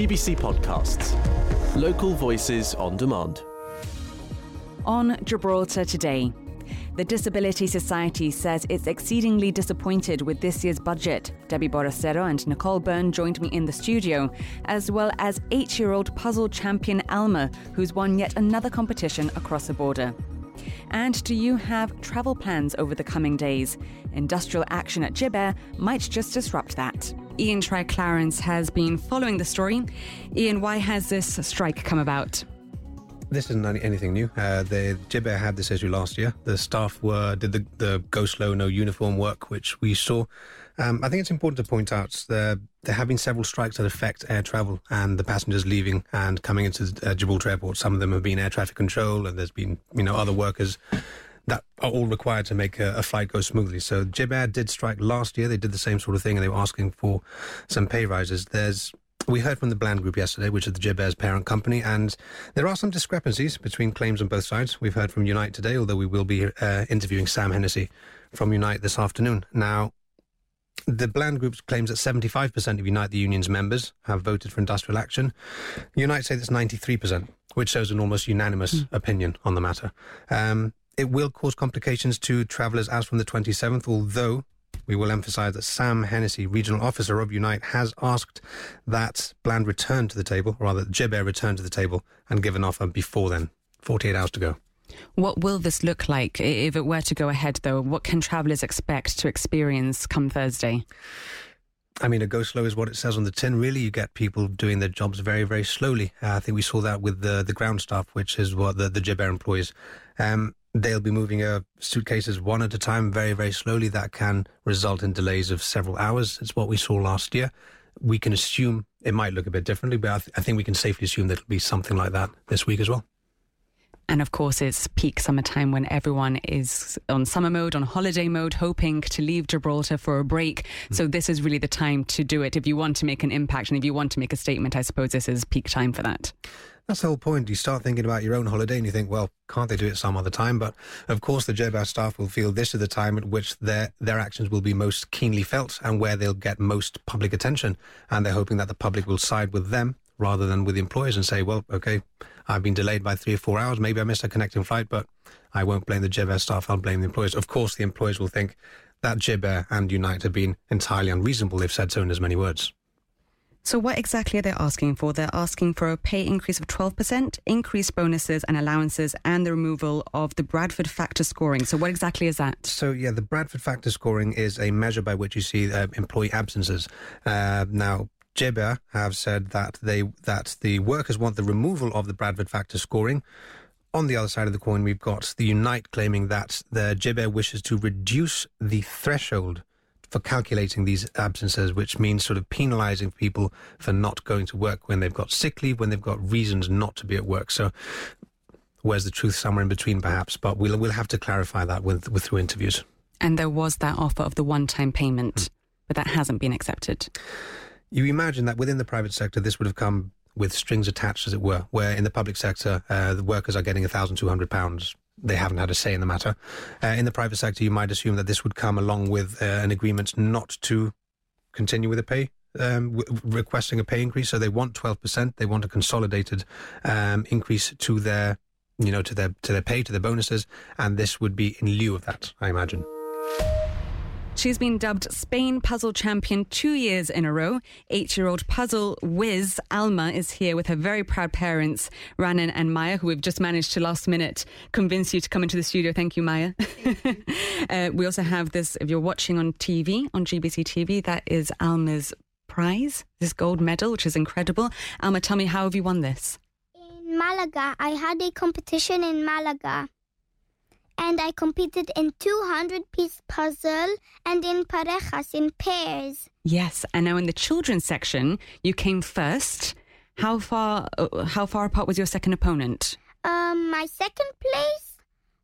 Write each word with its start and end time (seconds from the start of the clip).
GBC 0.00 0.34
Podcasts. 0.34 1.14
Local 1.76 2.14
voices 2.14 2.74
on 2.76 2.96
demand. 2.96 3.42
On 4.86 5.14
Gibraltar 5.24 5.84
today. 5.84 6.32
The 6.96 7.04
Disability 7.04 7.66
Society 7.66 8.30
says 8.30 8.64
it's 8.70 8.86
exceedingly 8.86 9.52
disappointed 9.52 10.22
with 10.22 10.40
this 10.40 10.64
year's 10.64 10.80
budget. 10.80 11.32
Debbie 11.48 11.68
Borastero 11.68 12.30
and 12.30 12.46
Nicole 12.46 12.80
Byrne 12.80 13.12
joined 13.12 13.42
me 13.42 13.48
in 13.48 13.66
the 13.66 13.72
studio, 13.72 14.32
as 14.64 14.90
well 14.90 15.10
as 15.18 15.42
eight 15.50 15.78
year 15.78 15.92
old 15.92 16.16
puzzle 16.16 16.48
champion 16.48 17.02
Alma, 17.10 17.50
who's 17.74 17.92
won 17.92 18.18
yet 18.18 18.38
another 18.38 18.70
competition 18.70 19.30
across 19.36 19.66
the 19.66 19.74
border. 19.74 20.14
And 20.90 21.22
do 21.24 21.34
you 21.34 21.56
have 21.56 22.00
travel 22.00 22.34
plans 22.34 22.74
over 22.78 22.94
the 22.94 23.04
coming 23.04 23.36
days? 23.36 23.78
Industrial 24.12 24.64
action 24.70 25.04
at 25.04 25.12
GibAir 25.12 25.54
might 25.78 26.02
just 26.02 26.34
disrupt 26.34 26.76
that. 26.76 27.12
Iain 27.38 27.60
Triay-Clarence 27.60 28.40
has 28.40 28.70
been 28.70 28.98
following 28.98 29.36
the 29.38 29.44
story. 29.44 29.82
Iain, 30.36 30.60
why 30.60 30.76
has 30.78 31.08
this 31.08 31.38
strike 31.46 31.84
come 31.84 31.98
about? 31.98 32.44
This 33.30 33.48
isn't 33.48 33.64
anything 33.64 34.12
new. 34.12 34.28
Uh, 34.36 34.64
the 34.64 34.98
GibAir 35.08 35.38
had 35.38 35.56
this 35.56 35.70
issue 35.70 35.88
last 35.88 36.18
year. 36.18 36.34
The 36.44 36.58
staff 36.58 37.00
were 37.00 37.36
did 37.36 37.52
the, 37.52 37.64
the 37.78 38.02
go 38.10 38.26
slow, 38.26 38.54
no 38.54 38.66
uniform 38.66 39.16
work, 39.18 39.50
which 39.50 39.80
we 39.80 39.94
saw. 39.94 40.24
Um, 40.78 40.98
I 41.04 41.08
think 41.08 41.20
it's 41.20 41.30
important 41.30 41.64
to 41.64 41.70
point 41.70 41.92
out 41.92 42.24
there 42.28 42.56
there 42.82 42.94
have 42.94 43.08
been 43.08 43.18
several 43.18 43.44
strikes 43.44 43.76
that 43.76 43.86
affect 43.86 44.24
air 44.28 44.42
travel 44.42 44.80
and 44.90 45.18
the 45.18 45.24
passengers 45.24 45.66
leaving 45.66 46.04
and 46.12 46.42
coming 46.42 46.64
into 46.64 46.92
uh, 47.02 47.14
Gibraltar 47.14 47.50
Airport. 47.50 47.76
Some 47.76 47.92
of 47.92 48.00
them 48.00 48.12
have 48.12 48.22
been 48.22 48.38
air 48.38 48.50
traffic 48.50 48.76
control, 48.76 49.26
and 49.26 49.38
there's 49.38 49.50
been 49.50 49.78
you 49.94 50.02
know 50.02 50.16
other 50.16 50.32
workers 50.32 50.78
that 51.46 51.64
are 51.80 51.90
all 51.90 52.06
required 52.06 52.46
to 52.46 52.54
make 52.54 52.78
a, 52.78 52.94
a 52.96 53.02
flight 53.02 53.28
go 53.28 53.40
smoothly. 53.40 53.80
So 53.80 54.04
GibAir 54.04 54.50
did 54.50 54.70
strike 54.70 55.00
last 55.00 55.36
year. 55.36 55.48
They 55.48 55.56
did 55.56 55.72
the 55.72 55.78
same 55.78 55.98
sort 55.98 56.16
of 56.16 56.22
thing, 56.22 56.36
and 56.36 56.44
they 56.44 56.48
were 56.48 56.56
asking 56.56 56.92
for 56.92 57.20
some 57.68 57.86
pay 57.86 58.06
rises. 58.06 58.46
There's 58.46 58.92
we 59.28 59.40
heard 59.40 59.58
from 59.58 59.68
the 59.68 59.76
Bland 59.76 60.02
Group 60.02 60.16
yesterday, 60.16 60.48
which 60.48 60.66
is 60.66 60.72
the 60.72 60.80
GibAir's 60.80 61.14
parent 61.14 61.44
company, 61.44 61.82
and 61.82 62.16
there 62.54 62.66
are 62.66 62.76
some 62.76 62.90
discrepancies 62.90 63.58
between 63.58 63.92
claims 63.92 64.22
on 64.22 64.28
both 64.28 64.44
sides. 64.44 64.80
We've 64.80 64.94
heard 64.94 65.12
from 65.12 65.26
Unite 65.26 65.52
today, 65.52 65.76
although 65.76 65.96
we 65.96 66.06
will 66.06 66.24
be 66.24 66.46
uh, 66.46 66.86
interviewing 66.88 67.26
Sam 67.26 67.50
Hennessy 67.50 67.90
from 68.32 68.52
Unite 68.52 68.80
this 68.80 68.98
afternoon. 68.98 69.44
Now, 69.52 69.92
the 70.86 71.08
Bland 71.08 71.40
Group 71.40 71.56
claims 71.66 71.90
that 71.90 71.96
75% 71.96 72.78
of 72.78 72.86
Unite 72.86 73.10
the 73.10 73.18
Union's 73.18 73.48
members 73.48 73.92
have 74.02 74.22
voted 74.22 74.52
for 74.52 74.60
industrial 74.60 74.98
action. 74.98 75.32
Unite 75.94 76.24
say 76.24 76.36
that's 76.36 76.50
93%, 76.50 77.28
which 77.54 77.70
shows 77.70 77.90
an 77.90 78.00
almost 78.00 78.28
unanimous 78.28 78.74
mm. 78.74 78.88
opinion 78.92 79.36
on 79.44 79.54
the 79.54 79.60
matter. 79.60 79.92
Um, 80.30 80.72
it 80.96 81.10
will 81.10 81.30
cause 81.30 81.54
complications 81.54 82.18
to 82.20 82.44
travellers 82.44 82.88
as 82.88 83.06
from 83.06 83.18
the 83.18 83.24
27th, 83.24 83.88
although 83.88 84.44
we 84.86 84.96
will 84.96 85.10
emphasise 85.10 85.54
that 85.54 85.62
Sam 85.62 86.02
Hennessy, 86.04 86.46
regional 86.46 86.82
officer 86.82 87.20
of 87.20 87.32
Unite, 87.32 87.62
has 87.66 87.94
asked 88.02 88.40
that 88.86 89.32
Bland 89.42 89.66
return 89.66 90.08
to 90.08 90.16
the 90.16 90.24
table, 90.24 90.56
or 90.58 90.66
rather, 90.66 90.84
GibAir 90.84 91.24
return 91.24 91.56
to 91.56 91.62
the 91.62 91.70
table 91.70 92.02
and 92.28 92.42
give 92.42 92.56
an 92.56 92.64
offer 92.64 92.86
before 92.86 93.30
then. 93.30 93.50
48 93.82 94.16
hours 94.16 94.30
to 94.32 94.40
go. 94.40 94.56
What 95.14 95.40
will 95.42 95.58
this 95.58 95.82
look 95.82 96.08
like 96.08 96.40
if 96.40 96.76
it 96.76 96.86
were 96.86 97.00
to 97.02 97.14
go 97.14 97.28
ahead, 97.28 97.60
though? 97.62 97.80
What 97.80 98.04
can 98.04 98.20
travellers 98.20 98.62
expect 98.62 99.18
to 99.20 99.28
experience 99.28 100.06
come 100.06 100.30
Thursday? 100.30 100.84
I 102.02 102.08
mean, 102.08 102.22
a 102.22 102.26
go 102.26 102.42
slow 102.42 102.64
is 102.64 102.76
what 102.76 102.88
it 102.88 102.96
says 102.96 103.16
on 103.16 103.24
the 103.24 103.30
tin. 103.30 103.56
Really, 103.56 103.80
you 103.80 103.90
get 103.90 104.14
people 104.14 104.48
doing 104.48 104.78
their 104.78 104.88
jobs 104.88 105.20
very, 105.20 105.44
very 105.44 105.64
slowly. 105.64 106.12
Uh, 106.22 106.36
I 106.36 106.40
think 106.40 106.54
we 106.54 106.62
saw 106.62 106.80
that 106.80 107.02
with 107.02 107.20
the 107.20 107.42
the 107.42 107.52
ground 107.52 107.80
staff, 107.82 108.06
which 108.14 108.38
is 108.38 108.54
what 108.54 108.78
the 108.78 108.88
the 108.88 109.00
GibAir 109.00 109.28
employs. 109.28 109.72
Um, 110.18 110.54
they'll 110.72 111.00
be 111.00 111.10
moving 111.10 111.42
uh, 111.42 111.60
suitcases 111.78 112.40
one 112.40 112.62
at 112.62 112.72
a 112.72 112.78
time 112.78 113.12
very, 113.12 113.32
very 113.32 113.52
slowly. 113.52 113.88
That 113.88 114.12
can 114.12 114.46
result 114.64 115.02
in 115.02 115.12
delays 115.12 115.50
of 115.50 115.62
several 115.62 115.96
hours. 115.98 116.38
It's 116.40 116.56
what 116.56 116.68
we 116.68 116.76
saw 116.76 116.94
last 116.94 117.34
year. 117.34 117.50
We 118.00 118.18
can 118.18 118.32
assume 118.32 118.86
it 119.02 119.12
might 119.12 119.34
look 119.34 119.46
a 119.46 119.50
bit 119.50 119.64
differently, 119.64 119.98
but 119.98 120.10
I, 120.10 120.18
th- 120.18 120.30
I 120.36 120.40
think 120.40 120.56
we 120.56 120.64
can 120.64 120.74
safely 120.74 121.04
assume 121.04 121.28
that 121.28 121.38
it'll 121.38 121.48
be 121.48 121.58
something 121.58 121.96
like 121.96 122.12
that 122.12 122.30
this 122.46 122.66
week 122.66 122.80
as 122.80 122.88
well. 122.88 123.04
And 124.10 124.20
of 124.20 124.32
course, 124.32 124.60
it's 124.60 124.88
peak 124.88 125.20
summertime 125.20 125.70
when 125.70 125.90
everyone 125.90 126.36
is 126.38 126.98
on 127.08 127.24
summer 127.24 127.48
mode, 127.48 127.76
on 127.76 127.82
holiday 127.82 128.26
mode, 128.26 128.54
hoping 128.54 129.02
to 129.02 129.22
leave 129.22 129.46
Gibraltar 129.46 129.96
for 129.98 130.18
a 130.18 130.24
break. 130.24 130.64
Mm. 130.90 130.96
So, 130.96 131.06
this 131.06 131.28
is 131.28 131.42
really 131.42 131.58
the 131.58 131.68
time 131.68 132.04
to 132.06 132.24
do 132.24 132.42
it. 132.42 132.56
If 132.56 132.66
you 132.66 132.76
want 132.76 132.96
to 132.96 133.04
make 133.04 133.22
an 133.22 133.30
impact 133.30 133.70
and 133.70 133.78
if 133.78 133.84
you 133.84 133.94
want 133.94 134.10
to 134.12 134.18
make 134.18 134.32
a 134.32 134.36
statement, 134.36 134.74
I 134.74 134.82
suppose 134.82 135.10
this 135.10 135.28
is 135.28 135.44
peak 135.44 135.70
time 135.70 135.92
for 135.92 136.02
that. 136.02 136.32
That's 136.88 137.02
the 137.02 137.06
whole 137.06 137.18
point. 137.18 137.48
You 137.48 137.54
start 137.54 137.84
thinking 137.84 138.04
about 138.04 138.24
your 138.24 138.34
own 138.34 138.46
holiday 138.46 138.78
and 138.78 138.84
you 138.84 138.90
think, 138.90 139.08
well, 139.08 139.30
can't 139.48 139.68
they 139.68 139.76
do 139.76 139.86
it 139.86 139.96
some 139.96 140.16
other 140.16 140.28
time? 140.28 140.58
But 140.58 140.74
of 141.06 141.20
course, 141.20 141.44
the 141.44 141.54
GibAir 141.54 141.86
staff 141.86 142.18
will 142.18 142.26
feel 142.26 142.50
this 142.50 142.74
is 142.74 142.80
the 142.80 142.88
time 142.88 143.16
at 143.16 143.26
which 143.26 143.56
their, 143.58 143.92
their 144.00 144.18
actions 144.18 144.50
will 144.50 144.60
be 144.60 144.74
most 144.74 145.12
keenly 145.12 145.44
felt 145.44 145.78
and 145.84 146.00
where 146.00 146.16
they'll 146.16 146.34
get 146.34 146.58
most 146.58 147.06
public 147.06 147.32
attention. 147.32 147.76
And 148.10 148.26
they're 148.26 148.32
hoping 148.32 148.56
that 148.56 148.66
the 148.66 148.74
public 148.74 149.06
will 149.06 149.18
side 149.18 149.52
with 149.52 149.70
them 149.70 149.94
rather 150.18 150.48
than 150.48 150.64
with 150.64 150.74
the 150.74 150.80
employers 150.80 151.14
and 151.14 151.24
say, 151.24 151.42
well, 151.42 151.64
okay, 151.70 152.02
I've 152.50 152.62
been 152.62 152.74
delayed 152.74 153.04
by 153.04 153.14
three 153.14 153.34
or 153.34 153.38
four 153.38 153.58
hours. 153.58 153.78
Maybe 153.78 154.00
I 154.00 154.04
missed 154.04 154.24
a 154.24 154.28
connecting 154.28 154.64
flight, 154.64 154.88
but 154.88 155.06
I 155.54 155.62
won't 155.64 155.86
blame 155.86 156.02
the 156.02 156.08
GibAir 156.08 156.40
staff. 156.40 156.68
I'll 156.68 156.76
blame 156.76 157.00
the 157.00 157.06
employers. 157.06 157.34
Of 157.34 157.46
course, 157.46 157.76
the 157.76 157.84
employers 157.84 158.18
will 158.18 158.28
think 158.28 158.56
that 159.02 159.18
GibAir 159.18 159.66
and 159.70 159.90
Unite 159.90 160.24
have 160.24 160.32
been 160.32 160.56
entirely 160.68 161.10
unreasonable. 161.10 161.58
They've 161.58 161.72
said 161.72 161.92
so 161.92 162.02
in 162.02 162.10
as 162.10 162.20
many 162.20 162.36
words. 162.36 162.72
So, 163.62 163.78
what 163.78 163.98
exactly 163.98 164.38
are 164.38 164.42
they 164.42 164.52
asking 164.52 164.96
for? 164.96 165.12
They're 165.12 165.30
asking 165.32 165.74
for 165.74 165.90
a 165.90 165.96
pay 165.96 166.26
increase 166.26 166.58
of 166.58 166.66
12%, 166.66 167.38
increased 167.46 167.94
bonuses 167.94 168.42
and 168.44 168.56
allowances, 168.56 169.14
and 169.24 169.46
the 169.46 169.50
removal 169.52 170.02
of 170.14 170.34
the 170.36 170.42
Bradford 170.42 170.88
factor 170.88 171.24
scoring. 171.24 171.66
So, 171.66 171.76
what 171.76 171.90
exactly 171.90 172.26
is 172.26 172.38
that? 172.38 172.64
So, 172.64 172.90
yeah, 172.90 173.10
the 173.10 173.22
Bradford 173.22 173.60
factor 173.60 173.90
scoring 173.90 174.32
is 174.32 174.58
a 174.58 174.70
measure 174.70 175.02
by 175.02 175.14
which 175.14 175.36
you 175.36 175.42
see 175.42 175.70
uh, 175.70 175.88
employee 175.94 176.32
absences. 176.32 176.88
Uh, 177.26 177.66
now, 177.70 178.08
GibAir 178.34 178.78
have 178.92 179.16
said 179.16 179.50
that 179.50 179.78
they 179.82 180.02
that 180.22 180.56
the 180.60 180.78
workers 180.78 181.18
want 181.18 181.36
the 181.36 181.42
removal 181.42 181.92
of 181.94 182.06
the 182.06 182.14
Bradford 182.14 182.50
factor 182.50 182.78
scoring. 182.78 183.22
On 183.92 184.06
the 184.06 184.16
other 184.16 184.28
side 184.28 184.46
of 184.46 184.52
the 184.52 184.58
coin, 184.58 184.84
we've 184.84 185.00
got 185.00 185.34
the 185.36 185.46
Unite 185.46 185.90
claiming 185.90 186.28
that 186.28 186.62
the 186.70 186.96
GibAir 186.98 187.32
wishes 187.32 187.60
to 187.62 187.76
reduce 187.76 188.46
the 188.60 188.82
threshold 188.82 189.62
for 190.10 190.20
calculating 190.20 190.84
these 190.84 191.08
absences, 191.16 191.72
which 191.72 191.98
means 191.98 192.24
sort 192.24 192.36
of 192.36 192.48
penalising 192.50 193.14
people 193.14 193.52
for 193.78 193.92
not 193.92 194.24
going 194.24 194.46
to 194.46 194.56
work 194.56 194.88
when 194.88 195.00
they've 195.00 195.14
got 195.14 195.30
sick 195.30 195.62
leave, 195.62 195.80
when 195.80 195.90
they've 195.90 196.00
got 196.00 196.30
reasons 196.30 196.68
not 196.68 196.96
to 196.96 197.06
be 197.06 197.16
at 197.16 197.26
work. 197.26 197.50
So, 197.50 197.70
where's 198.82 199.04
the 199.04 199.10
truth? 199.10 199.34
Somewhere 199.34 199.62
in 199.62 199.68
between, 199.68 200.00
perhaps. 200.00 200.36
But 200.36 200.56
we'll 200.56 200.76
we'll 200.76 200.92
have 200.92 201.08
to 201.08 201.18
clarify 201.18 201.64
that 201.64 201.82
with, 201.84 202.08
with 202.08 202.24
through 202.24 202.38
interviews. 202.38 202.84
And 203.20 203.38
there 203.38 203.50
was 203.50 203.76
that 203.76 203.98
offer 203.98 204.22
of 204.22 204.34
the 204.34 204.44
one-time 204.44 204.92
payment, 204.92 205.34
mm. 205.34 205.48
but 205.88 205.96
that 205.96 206.06
hasn't 206.06 206.40
been 206.40 206.52
accepted. 206.52 207.08
You 207.90 208.04
imagine 208.04 208.44
that 208.44 208.56
within 208.56 208.78
the 208.78 208.84
private 208.84 209.12
sector, 209.12 209.40
this 209.40 209.58
would 209.58 209.66
have 209.66 209.74
come 209.74 210.12
with 210.36 210.52
strings 210.52 210.86
attached, 210.86 211.26
as 211.26 211.32
it 211.32 211.40
were, 211.40 211.66
where 211.70 211.94
in 211.94 212.04
the 212.04 212.10
public 212.10 212.36
sector, 212.36 212.84
uh, 212.88 213.14
the 213.14 213.24
workers 213.24 213.56
are 213.56 213.62
getting 213.62 213.84
£1,200 213.84 214.94
they 215.22 215.36
haven't 215.36 215.58
had 215.58 215.70
a 215.70 215.74
say 215.74 215.94
in 215.94 216.00
the 216.00 216.06
matter. 216.06 216.36
Uh, 216.82 216.88
in 216.88 217.04
the 217.04 217.12
private 217.12 217.36
sector, 217.36 217.64
you 217.64 217.70
might 217.70 217.90
assume 217.90 218.16
that 218.16 218.26
this 218.26 218.42
would 218.44 218.54
come 218.54 218.78
along 218.78 219.10
with 219.10 219.40
uh, 219.42 219.44
an 219.44 219.70
agreement 219.70 220.16
not 220.16 220.56
to 220.62 220.92
continue 221.52 221.88
with 221.88 221.98
a 221.98 222.02
pay. 222.02 222.30
Um, 222.58 222.96
w- 222.96 223.20
requesting 223.22 223.78
a 223.78 223.84
pay 223.84 224.02
increase, 224.02 224.28
so 224.28 224.38
they 224.38 224.48
want 224.48 224.74
twelve 224.74 225.00
percent. 225.00 225.36
They 225.36 225.46
want 225.46 225.64
a 225.64 225.68
consolidated 225.68 226.44
um, 226.84 227.24
increase 227.30 227.72
to 227.78 228.00
their, 228.00 228.38
you 228.76 228.90
know, 228.90 229.02
to 229.02 229.14
their 229.14 229.36
to 229.42 229.52
their 229.52 229.62
pay, 229.62 229.84
to 229.84 229.92
their 229.92 230.00
bonuses, 230.00 230.48
and 230.76 230.96
this 230.96 231.20
would 231.20 231.36
be 231.36 231.56
in 231.60 231.68
lieu 231.68 231.94
of 231.94 232.06
that, 232.06 232.32
I 232.40 232.48
imagine. 232.48 232.84
She's 234.36 234.56
been 234.56 234.78
dubbed 234.78 235.12
Spain 235.12 235.60
Puzzle 235.60 235.92
Champion 235.92 236.46
two 236.46 236.72
years 236.72 237.10
in 237.10 237.24
a 237.24 237.32
row. 237.32 237.60
Eight 237.90 238.16
year 238.16 238.26
old 238.26 238.46
puzzle 238.46 238.96
whiz 239.02 239.60
Alma 239.70 240.10
is 240.12 240.30
here 240.30 240.56
with 240.56 240.66
her 240.68 240.76
very 240.76 241.04
proud 241.04 241.32
parents, 241.32 241.90
Raanan 242.18 242.50
and 242.54 242.72
Maya, 242.72 242.96
who 242.96 243.10
have 243.10 243.20
just 243.20 243.38
managed 243.38 243.72
to 243.72 243.80
last 243.80 244.08
minute 244.08 244.46
convince 244.72 245.12
you 245.12 245.20
to 245.20 245.28
come 245.28 245.42
into 245.42 245.56
the 245.56 245.62
studio. 245.62 245.92
Thank 245.92 246.16
you, 246.16 246.22
Maya. 246.22 246.54
uh, 247.70 247.90
we 247.92 248.06
also 248.06 248.22
have 248.22 248.52
this, 248.52 248.76
if 248.80 248.88
you're 248.88 248.98
watching 248.98 249.38
on 249.38 249.52
TV, 249.54 250.08
on 250.14 250.24
GBC 250.24 250.64
TV, 250.64 251.04
that 251.04 251.22
is 251.26 251.52
Alma's 251.60 252.14
prize, 252.46 253.04
this 253.20 253.34
gold 253.34 253.60
medal, 253.60 253.92
which 253.92 254.06
is 254.06 254.16
incredible. 254.16 254.70
Alma, 255.02 255.20
tell 255.20 255.36
me, 255.36 255.44
how 255.44 255.64
have 255.64 255.74
you 255.74 255.82
won 255.82 256.00
this? 256.00 256.38
In 256.74 257.18
Malaga. 257.18 257.76
I 257.78 257.90
had 257.90 258.22
a 258.22 258.30
competition 258.30 259.04
in 259.04 259.24
Malaga 259.24 259.88
and 261.00 261.20
I 261.20 261.32
competed 261.32 261.90
in 261.96 262.12
200 262.18 262.92
piece 262.92 263.22
puzzle 263.26 263.96
and 264.26 264.44
in 264.44 264.64
parejas, 264.64 265.34
in 265.34 265.50
pairs. 265.58 266.28
Yes, 266.44 266.84
and 266.92 267.06
now 267.06 267.16
in 267.16 267.24
the 267.24 267.32
children's 267.32 267.84
section, 267.84 268.38
you 268.62 268.74
came 268.74 269.00
first. 269.02 269.74
How 270.18 270.38
far, 270.38 270.88
uh, 270.98 271.24
how 271.24 271.46
far 271.46 271.64
apart 271.64 271.88
was 271.88 271.96
your 271.96 272.06
second 272.06 272.34
opponent? 272.34 272.98
Um, 273.24 273.70
my 273.70 273.86
second 273.86 274.30
place 274.40 274.96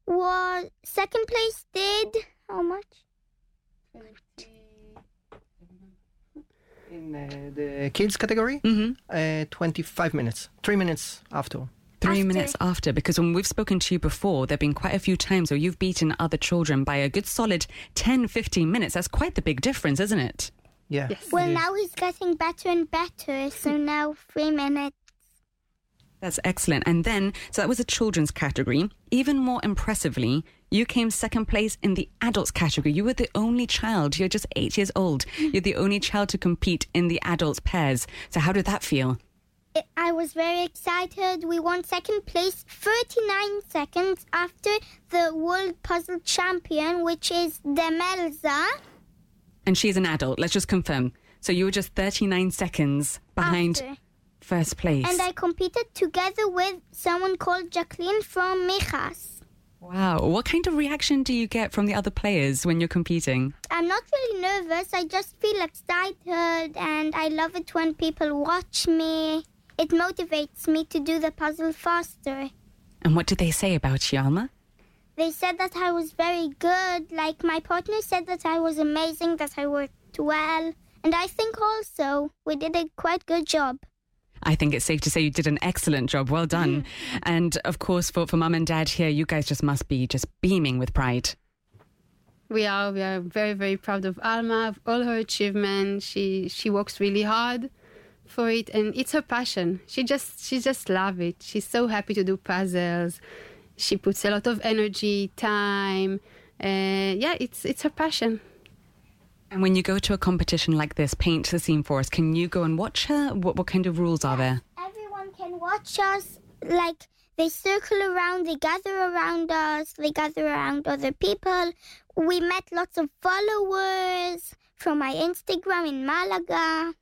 was, 0.06 0.66
second 0.84 1.26
place 1.26 1.64
did, 1.72 2.16
how 2.48 2.62
much? 2.62 2.84
In 6.90 7.14
uh, 7.14 7.50
the 7.54 7.90
kids 7.92 8.16
category, 8.16 8.60
mm-hmm. 8.60 8.92
uh, 9.10 9.46
25 9.50 10.14
minutes, 10.14 10.50
three 10.62 10.76
minutes 10.76 11.22
after. 11.32 11.68
Three 12.00 12.18
After. 12.20 12.26
minutes 12.26 12.56
after, 12.60 12.92
because 12.92 13.18
when 13.18 13.32
we've 13.32 13.46
spoken 13.46 13.78
to 13.80 13.94
you 13.94 13.98
before, 13.98 14.46
there 14.46 14.54
have 14.54 14.60
been 14.60 14.74
quite 14.74 14.94
a 14.94 14.98
few 14.98 15.16
times 15.16 15.50
where 15.50 15.56
you've 15.58 15.78
beaten 15.78 16.14
other 16.18 16.36
children 16.36 16.84
by 16.84 16.96
a 16.96 17.08
good 17.08 17.26
solid 17.26 17.66
10, 17.94 18.28
15 18.28 18.70
minutes. 18.70 18.94
That's 18.94 19.08
quite 19.08 19.34
the 19.34 19.42
big 19.42 19.62
difference, 19.62 19.98
isn't 20.00 20.18
it? 20.18 20.50
Yeah. 20.88 21.08
Yes. 21.10 21.28
Well, 21.32 21.46
it 21.46 21.52
is. 21.52 21.54
now 21.54 21.74
he's 21.74 21.94
getting 21.94 22.34
better 22.34 22.68
and 22.68 22.90
better. 22.90 23.50
So 23.50 23.76
now 23.76 24.14
three 24.28 24.50
minutes. 24.50 24.96
That's 26.20 26.40
excellent. 26.44 26.84
And 26.86 27.04
then, 27.04 27.32
so 27.50 27.62
that 27.62 27.68
was 27.68 27.80
a 27.80 27.84
children's 27.84 28.30
category. 28.30 28.90
Even 29.10 29.38
more 29.38 29.60
impressively, 29.62 30.44
you 30.70 30.86
came 30.86 31.10
second 31.10 31.46
place 31.46 31.76
in 31.82 31.94
the 31.94 32.08
adults 32.20 32.50
category. 32.50 32.92
You 32.92 33.04
were 33.04 33.12
the 33.12 33.28
only 33.34 33.66
child. 33.66 34.18
You're 34.18 34.28
just 34.28 34.46
eight 34.56 34.76
years 34.76 34.90
old. 34.96 35.26
Mm. 35.38 35.52
You're 35.54 35.60
the 35.60 35.76
only 35.76 36.00
child 36.00 36.28
to 36.30 36.38
compete 36.38 36.86
in 36.94 37.08
the 37.08 37.20
adults 37.22 37.60
pairs. 37.60 38.06
So 38.30 38.40
how 38.40 38.52
did 38.52 38.64
that 38.66 38.82
feel? 38.82 39.18
I- 39.96 40.12
was 40.12 40.32
very 40.32 40.64
excited. 40.64 41.44
We 41.44 41.58
won 41.60 41.84
second 41.84 42.24
place 42.26 42.64
39 42.68 43.60
seconds 43.68 44.24
after 44.32 44.70
the 45.10 45.34
World 45.34 45.74
Puzzle 45.82 46.20
Champion, 46.24 47.04
which 47.04 47.30
is 47.30 47.60
Demelza. 47.64 48.66
And 49.66 49.76
she's 49.76 49.96
an 49.96 50.06
adult. 50.06 50.38
Let's 50.38 50.52
just 50.52 50.68
confirm. 50.68 51.12
So 51.40 51.52
you 51.52 51.64
were 51.66 51.70
just 51.70 51.94
39 51.94 52.50
seconds 52.50 53.20
behind 53.34 53.82
After. 53.82 54.00
first 54.40 54.76
place. 54.78 55.06
And 55.08 55.20
I 55.20 55.32
competed 55.32 55.92
together 55.94 56.48
with 56.48 56.76
someone 56.92 57.36
called 57.36 57.70
Jacqueline 57.70 58.22
from 58.22 58.66
Mijas. 58.68 59.42
wow. 59.80 60.18
What 60.20 60.44
kind 60.46 60.66
of 60.66 60.74
reaction 60.74 61.22
do 61.22 61.32
you 61.34 61.46
get 61.46 61.72
from 61.72 61.86
the 61.86 61.94
other 61.94 62.10
players 62.10 62.64
when 62.66 62.80
you're 62.80 62.88
competing? 62.88 63.54
I'm 63.70 63.86
not 63.86 64.02
really 64.12 64.40
nervous. 64.40 64.88
I 64.94 65.04
just 65.04 65.36
feel 65.40 65.60
excited 65.62 66.76
and 66.76 67.14
I 67.14 67.28
love 67.28 67.54
it 67.54 67.74
when 67.74 67.94
people 67.94 68.40
watch 68.42 68.86
me. 68.88 69.44
It 69.78 69.90
motivates 69.90 70.66
me 70.66 70.84
to 70.86 71.00
do 71.00 71.18
the 71.18 71.30
puzzle 71.30 71.72
faster. 71.72 72.50
And 73.02 73.14
what 73.14 73.26
did 73.26 73.38
they 73.38 73.50
say 73.50 73.74
about 73.74 74.10
you, 74.10 74.18
Alma? 74.18 74.50
They 75.16 75.30
said 75.30 75.58
that 75.58 75.76
I 75.76 75.92
was 75.92 76.12
very 76.12 76.48
good. 76.58 77.12
Like 77.12 77.44
my 77.44 77.60
partner 77.60 78.00
said 78.00 78.26
that 78.26 78.46
I 78.46 78.58
was 78.58 78.78
amazing, 78.78 79.36
that 79.36 79.52
I 79.58 79.66
worked 79.66 80.18
well. 80.18 80.72
And 81.04 81.14
I 81.14 81.26
think 81.26 81.60
also 81.60 82.30
we 82.46 82.56
did 82.56 82.74
a 82.74 82.88
quite 82.96 83.26
good 83.26 83.46
job. 83.46 83.78
I 84.42 84.54
think 84.54 84.74
it's 84.74 84.84
safe 84.84 85.00
to 85.02 85.10
say 85.10 85.20
you 85.20 85.30
did 85.30 85.46
an 85.46 85.58
excellent 85.60 86.10
job. 86.10 86.30
Well 86.30 86.46
done. 86.46 86.84
and 87.22 87.56
of 87.64 87.78
course, 87.78 88.10
for, 88.10 88.26
for 88.26 88.36
mum 88.38 88.54
and 88.54 88.66
dad 88.66 88.88
here, 88.88 89.08
you 89.08 89.26
guys 89.26 89.46
just 89.46 89.62
must 89.62 89.88
be 89.88 90.06
just 90.06 90.26
beaming 90.40 90.78
with 90.78 90.94
pride. 90.94 91.30
We 92.48 92.64
are 92.64 92.92
we 92.92 93.02
are 93.02 93.20
very 93.20 93.54
very 93.54 93.76
proud 93.76 94.04
of 94.04 94.20
Alma, 94.22 94.68
of 94.68 94.80
all 94.86 95.02
her 95.02 95.16
achievements. 95.16 96.06
She 96.06 96.48
she 96.48 96.70
works 96.70 97.00
really 97.00 97.22
hard 97.22 97.70
for 98.28 98.50
it, 98.50 98.68
and 98.70 98.94
it's 98.96 99.12
her 99.12 99.22
passion. 99.22 99.80
She 99.86 100.04
just 100.04 100.44
she 100.44 100.60
just 100.60 100.88
love 100.88 101.20
it. 101.20 101.36
She's 101.40 101.66
so 101.66 101.86
happy 101.86 102.14
to 102.14 102.24
do 102.24 102.36
puzzles. 102.36 103.20
She 103.76 103.96
puts 103.96 104.24
a 104.24 104.30
lot 104.30 104.46
of 104.46 104.60
energy, 104.64 105.30
time. 105.36 106.20
Uh, 106.62 107.12
yeah, 107.16 107.36
it's 107.38 107.64
it's 107.64 107.82
her 107.82 107.90
passion. 107.90 108.40
And 109.50 109.62
when 109.62 109.76
you 109.76 109.82
go 109.82 109.98
to 109.98 110.12
a 110.12 110.18
competition 110.18 110.76
like 110.76 110.96
this, 110.96 111.14
paint 111.14 111.50
the 111.50 111.58
scene 111.58 111.82
for 111.82 112.00
us. 112.00 112.08
Can 112.08 112.34
you 112.34 112.48
go 112.48 112.64
and 112.64 112.76
watch 112.76 113.06
her? 113.06 113.28
What, 113.32 113.56
what 113.56 113.66
kind 113.66 113.86
of 113.86 113.98
rules 113.98 114.24
are 114.24 114.36
there? 114.36 114.60
Everyone 114.78 115.32
can 115.32 115.60
watch 115.60 115.98
us. 115.98 116.38
Like 116.64 117.06
they 117.36 117.48
circle 117.48 118.02
around, 118.02 118.46
they 118.46 118.56
gather 118.56 118.96
around 118.96 119.50
us, 119.50 119.92
they 119.92 120.10
gather 120.10 120.46
around 120.46 120.88
other 120.88 121.12
people. 121.12 121.72
We 122.16 122.40
met 122.40 122.64
lots 122.72 122.98
of 122.98 123.10
followers 123.22 124.54
from 124.74 124.98
my 124.98 125.14
Instagram 125.14 125.88
in 125.88 126.06
Malaga. 126.06 126.94